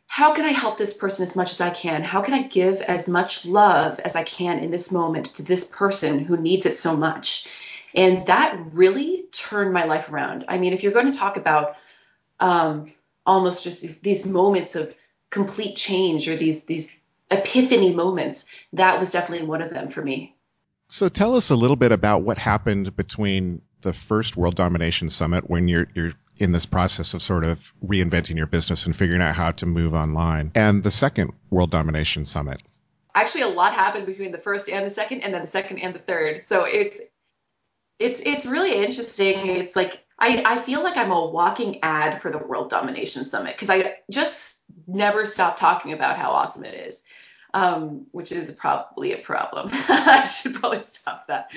how 0.08 0.32
can 0.32 0.46
I 0.46 0.52
help 0.52 0.78
this 0.78 0.94
person 0.94 1.22
as 1.22 1.36
much 1.36 1.52
as 1.52 1.60
I 1.60 1.70
can? 1.70 2.02
How 2.02 2.22
can 2.22 2.34
I 2.34 2.42
give 2.42 2.80
as 2.80 3.08
much 3.08 3.44
love 3.44 4.00
as 4.00 4.16
I 4.16 4.24
can 4.24 4.58
in 4.58 4.70
this 4.70 4.90
moment 4.90 5.26
to 5.36 5.42
this 5.42 5.64
person 5.64 6.18
who 6.18 6.36
needs 6.36 6.66
it 6.66 6.76
so 6.76 6.96
much? 6.96 7.46
And 7.94 8.26
that 8.26 8.58
really 8.72 9.26
turned 9.32 9.72
my 9.72 9.84
life 9.84 10.10
around. 10.10 10.46
I 10.48 10.58
mean, 10.58 10.72
if 10.72 10.82
you're 10.82 10.92
going 10.92 11.12
to 11.12 11.18
talk 11.18 11.36
about 11.36 11.76
um, 12.40 12.92
almost 13.26 13.62
just 13.62 13.82
these, 13.82 14.00
these 14.00 14.26
moments 14.26 14.76
of 14.76 14.94
complete 15.30 15.76
change 15.76 16.26
or 16.26 16.36
these 16.36 16.64
these 16.64 16.94
epiphany 17.30 17.94
moments, 17.94 18.46
that 18.72 18.98
was 18.98 19.12
definitely 19.12 19.46
one 19.46 19.60
of 19.60 19.70
them 19.70 19.88
for 19.88 20.02
me. 20.02 20.34
So 20.88 21.10
tell 21.10 21.34
us 21.34 21.50
a 21.50 21.56
little 21.56 21.76
bit 21.76 21.92
about 21.92 22.22
what 22.22 22.38
happened 22.38 22.96
between 22.96 23.60
the 23.82 23.92
first 23.92 24.38
World 24.38 24.56
Domination 24.56 25.10
Summit 25.10 25.48
when 25.50 25.68
you're 25.68 25.86
you're 25.94 26.12
in 26.38 26.52
this 26.52 26.66
process 26.66 27.14
of 27.14 27.22
sort 27.22 27.44
of 27.44 27.72
reinventing 27.84 28.36
your 28.36 28.46
business 28.46 28.86
and 28.86 28.96
figuring 28.96 29.20
out 29.20 29.34
how 29.34 29.50
to 29.52 29.66
move 29.66 29.94
online 29.94 30.52
and 30.54 30.82
the 30.82 30.90
second 30.90 31.32
World 31.50 31.70
Domination 31.70 32.26
Summit. 32.26 32.62
Actually, 33.14 33.42
a 33.42 33.48
lot 33.48 33.74
happened 33.74 34.06
between 34.06 34.30
the 34.30 34.38
first 34.38 34.68
and 34.68 34.86
the 34.86 34.90
second, 34.90 35.22
and 35.22 35.34
then 35.34 35.40
the 35.40 35.48
second 35.48 35.78
and 35.78 35.94
the 35.94 35.98
third. 35.98 36.44
So 36.44 36.64
it's 36.64 37.00
it's 37.98 38.20
it's 38.20 38.46
really 38.46 38.74
interesting. 38.74 39.46
It's 39.46 39.74
like 39.74 40.04
I, 40.18 40.42
I 40.44 40.58
feel 40.58 40.82
like 40.82 40.96
I'm 40.96 41.10
a 41.10 41.26
walking 41.26 41.82
ad 41.82 42.20
for 42.20 42.30
the 42.30 42.38
World 42.38 42.70
Domination 42.70 43.24
Summit 43.24 43.54
because 43.54 43.70
I 43.70 43.94
just 44.10 44.64
never 44.86 45.24
stop 45.24 45.56
talking 45.56 45.92
about 45.92 46.16
how 46.16 46.30
awesome 46.30 46.64
it 46.64 46.74
is, 46.74 47.02
um, 47.54 48.06
which 48.12 48.32
is 48.32 48.50
probably 48.52 49.12
a 49.12 49.18
problem. 49.18 49.68
I 49.72 50.24
should 50.24 50.54
probably 50.54 50.80
stop 50.80 51.26
that. 51.28 51.50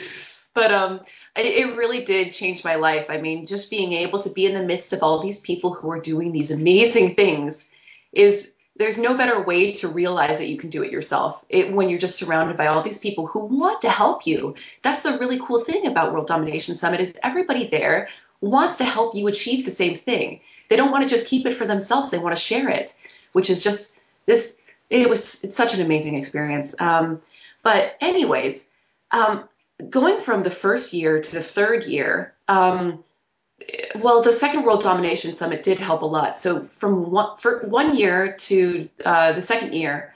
But 0.54 0.72
um, 0.72 1.02
it, 1.36 1.78
really 1.78 2.04
did 2.04 2.34
change 2.34 2.64
my 2.66 2.76
life. 2.76 3.10
I 3.10 3.22
mean, 3.22 3.46
just 3.46 3.70
being 3.70 3.94
able 3.94 4.20
to 4.20 4.30
be 4.30 4.46
in 4.46 4.54
the 4.54 4.64
midst 4.64 4.92
of 4.92 5.02
all 5.02 5.20
these 5.20 5.40
people 5.40 5.74
who 5.74 5.90
are 5.92 6.00
doing 6.00 6.32
these 6.32 6.52
amazing 6.52 7.16
things 7.16 7.72
is 8.12 8.58
there's 8.76 8.98
no 8.98 9.16
better 9.16 9.42
way 9.44 9.72
to 9.74 9.88
realize 9.88 10.40
that 10.40 10.50
you 10.50 10.58
can 10.58 10.70
do 10.70 10.84
it 10.84 10.92
yourself. 10.92 11.46
It, 11.48 11.72
when 11.72 11.88
you're 11.88 12.00
just 12.00 12.18
surrounded 12.18 12.58
by 12.58 12.68
all 12.68 12.82
these 12.82 13.00
people 13.00 13.28
who 13.28 13.46
want 13.46 13.82
to 13.82 13.90
help 13.90 14.28
you. 14.28 14.56
That's 14.82 15.04
the 15.04 15.18
really 15.20 15.40
cool 15.40 15.64
thing 15.64 15.88
about 15.88 16.12
world 16.12 16.28
domination 16.28 16.76
summit 16.76 17.00
is 17.00 17.18
everybody 17.24 17.68
there 17.68 18.10
wants 18.42 18.78
to 18.80 18.84
help 18.84 19.16
you 19.16 19.28
achieve 19.28 19.64
the 19.64 19.72
same 19.72 19.96
thing. 19.96 20.42
They 20.68 20.76
don't 20.76 20.92
want 20.92 21.04
to 21.04 21.10
just 21.10 21.28
keep 21.28 21.46
it 21.46 21.54
for 21.54 21.66
themselves 21.66 22.12
they 22.12 22.18
want 22.18 22.36
to 22.36 22.42
share 22.42 22.70
it 22.70 22.94
which 23.34 23.50
is 23.50 23.64
just 23.64 24.00
this 24.26 24.58
it 24.90 25.10
was 25.10 25.44
it's 25.44 25.56
such 25.56 25.74
an 25.74 25.82
amazing 25.82 26.16
experience. 26.16 26.76
Um, 26.80 27.22
but 27.64 27.96
anyways 28.02 28.68
um, 29.12 29.48
going 29.90 30.20
from 30.20 30.44
the 30.44 30.52
first 30.52 30.94
year 30.94 31.20
to 31.20 31.32
the 31.32 31.42
third 31.42 31.86
year 31.86 32.34
um, 32.48 33.04
well, 33.96 34.22
the 34.22 34.34
Second 34.34 34.64
World 34.64 34.84
Domination 34.84 35.34
Summit 35.34 35.64
did 35.64 35.80
help 35.80 36.02
a 36.02 36.06
lot. 36.06 36.38
So 36.38 36.66
from 36.66 37.12
one, 37.12 37.38
one 37.64 37.96
year 37.96 38.34
to 38.34 38.90
uh, 39.06 39.32
the 39.34 39.42
second 39.42 39.74
year, 39.74 40.14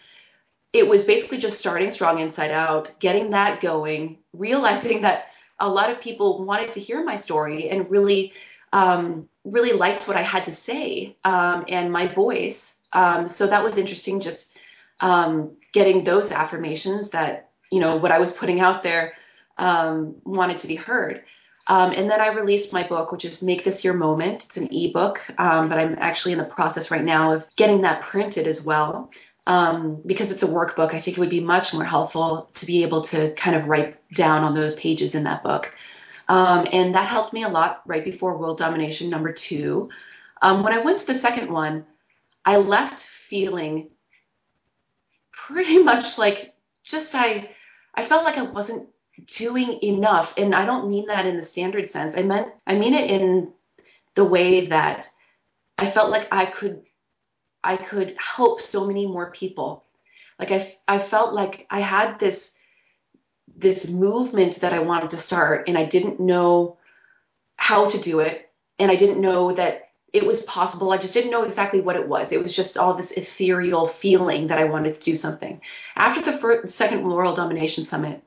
it 0.73 0.87
was 0.87 1.03
basically 1.03 1.37
just 1.37 1.59
starting 1.59 1.91
strong 1.91 2.19
inside 2.19 2.51
out, 2.51 2.93
getting 2.99 3.29
that 3.31 3.59
going, 3.59 4.17
realizing 4.33 5.01
that 5.01 5.27
a 5.59 5.69
lot 5.69 5.89
of 5.89 6.01
people 6.01 6.43
wanted 6.43 6.71
to 6.73 6.79
hear 6.79 7.03
my 7.03 7.15
story 7.15 7.69
and 7.69 7.89
really, 7.89 8.33
um, 8.73 9.29
really 9.45 9.71
liked 9.71 10.07
what 10.07 10.17
I 10.17 10.21
had 10.21 10.43
to 10.45 10.51
say 10.51 11.15
um, 11.23 11.65
and 11.69 11.91
my 11.91 12.07
voice. 12.07 12.79
Um, 12.93 13.27
so 13.27 13.47
that 13.47 13.63
was 13.63 13.77
interesting. 13.77 14.19
Just 14.19 14.57
um, 14.99 15.51
getting 15.71 16.03
those 16.03 16.31
affirmations 16.31 17.09
that 17.09 17.49
you 17.71 17.79
know 17.79 17.95
what 17.95 18.11
I 18.11 18.19
was 18.19 18.31
putting 18.31 18.59
out 18.59 18.83
there 18.83 19.13
um, 19.57 20.15
wanted 20.23 20.59
to 20.59 20.67
be 20.67 20.75
heard. 20.75 21.23
Um, 21.67 21.91
and 21.91 22.09
then 22.09 22.21
I 22.21 22.27
released 22.27 22.73
my 22.73 22.83
book, 22.83 23.11
which 23.11 23.25
is 23.25 23.41
Make 23.41 23.63
This 23.63 23.83
Your 23.83 23.95
Moment. 23.95 24.45
It's 24.45 24.57
an 24.57 24.69
ebook, 24.71 25.25
um, 25.39 25.67
but 25.67 25.79
I'm 25.79 25.95
actually 25.99 26.33
in 26.33 26.37
the 26.37 26.45
process 26.45 26.91
right 26.91 27.03
now 27.03 27.33
of 27.33 27.45
getting 27.55 27.81
that 27.81 28.01
printed 28.01 28.45
as 28.45 28.63
well. 28.63 29.11
Um, 29.47 30.01
because 30.05 30.31
it's 30.31 30.41
a 30.41 30.47
workbook, 30.47 30.95
I 30.95 30.99
think 30.99 31.17
it 31.17 31.19
would 31.19 31.29
be 31.29 31.39
much 31.39 31.71
more 31.73 31.83
helpful 31.83 32.49
to 32.55 32.65
be 32.65 32.81
able 32.81 33.01
to 33.01 33.31
kind 33.33 33.55
of 33.55 33.67
write 33.67 33.97
down 34.11 34.43
on 34.43 34.55
those 34.55 34.73
pages 34.73 35.13
in 35.13 35.25
that 35.25 35.43
book. 35.43 35.75
Um, 36.27 36.67
and 36.71 36.95
that 36.95 37.07
helped 37.07 37.33
me 37.33 37.43
a 37.43 37.49
lot 37.49 37.81
right 37.85 38.03
before 38.03 38.37
World 38.37 38.57
Domination 38.57 39.09
number 39.09 39.31
two. 39.31 39.89
Um, 40.41 40.63
when 40.63 40.73
I 40.73 40.79
went 40.79 40.99
to 40.99 41.07
the 41.07 41.13
second 41.13 41.51
one, 41.51 41.85
I 42.43 42.57
left 42.57 42.99
feeling 42.99 43.89
pretty 45.31 45.77
much 45.83 46.17
like 46.17 46.53
just 46.83 47.13
I, 47.15 47.49
I 47.93 48.03
felt 48.03 48.25
like 48.25 48.37
I 48.37 48.43
wasn't 48.43 48.89
doing 49.23 49.79
enough. 49.83 50.33
And 50.37 50.53
i 50.53 50.65
don't 50.65 50.89
mean 50.89 51.07
that 51.07 51.25
in 51.25 51.37
the 51.37 51.43
standard 51.43 51.87
sense. 51.87 52.17
I 52.17 52.23
meant 52.23 52.51
i 52.67 52.75
mean 52.75 52.93
it 52.93 53.09
in 53.09 53.51
the 54.15 54.25
way 54.25 54.67
that 54.67 55.07
i 55.77 55.85
felt 55.85 56.11
like 56.11 56.27
i 56.31 56.45
could 56.45 56.83
i 57.63 57.77
could 57.77 58.15
help 58.17 58.61
so 58.61 58.85
many 58.85 59.07
more 59.07 59.31
people. 59.31 59.83
Like 60.39 60.51
i, 60.51 60.75
I 60.87 60.99
felt 60.99 61.33
like 61.33 61.67
i 61.69 61.79
had 61.79 62.19
this 62.19 62.57
this 63.57 63.89
movement 63.89 64.55
that 64.61 64.73
i 64.73 64.79
wanted 64.79 65.11
to 65.11 65.17
start 65.17 65.69
and 65.69 65.77
i 65.77 65.85
didn't 65.85 66.19
know 66.19 66.77
how 67.55 67.89
to 67.89 67.97
do 67.97 68.19
it. 68.19 68.49
And 68.79 68.91
i 68.91 68.95
didn't 68.95 69.21
know 69.21 69.53
that 69.53 69.81
it 70.11 70.25
was 70.25 70.43
possible. 70.43 70.91
I 70.91 70.97
just 70.97 71.13
didn't 71.13 71.31
know 71.31 71.43
exactly 71.43 71.81
what 71.81 71.97
it 71.97 72.07
was. 72.07 72.31
It 72.31 72.41
was 72.41 72.55
just 72.55 72.77
all 72.77 72.93
this 72.93 73.11
ethereal 73.11 73.85
feeling 73.85 74.47
that 74.47 74.57
i 74.57 74.65
wanted 74.65 74.95
to 74.95 75.01
do 75.01 75.15
something. 75.15 75.61
After 75.95 76.21
the 76.21 76.37
first, 76.37 76.75
second 76.75 77.03
world 77.03 77.35
domination 77.37 77.85
summit 77.85 78.21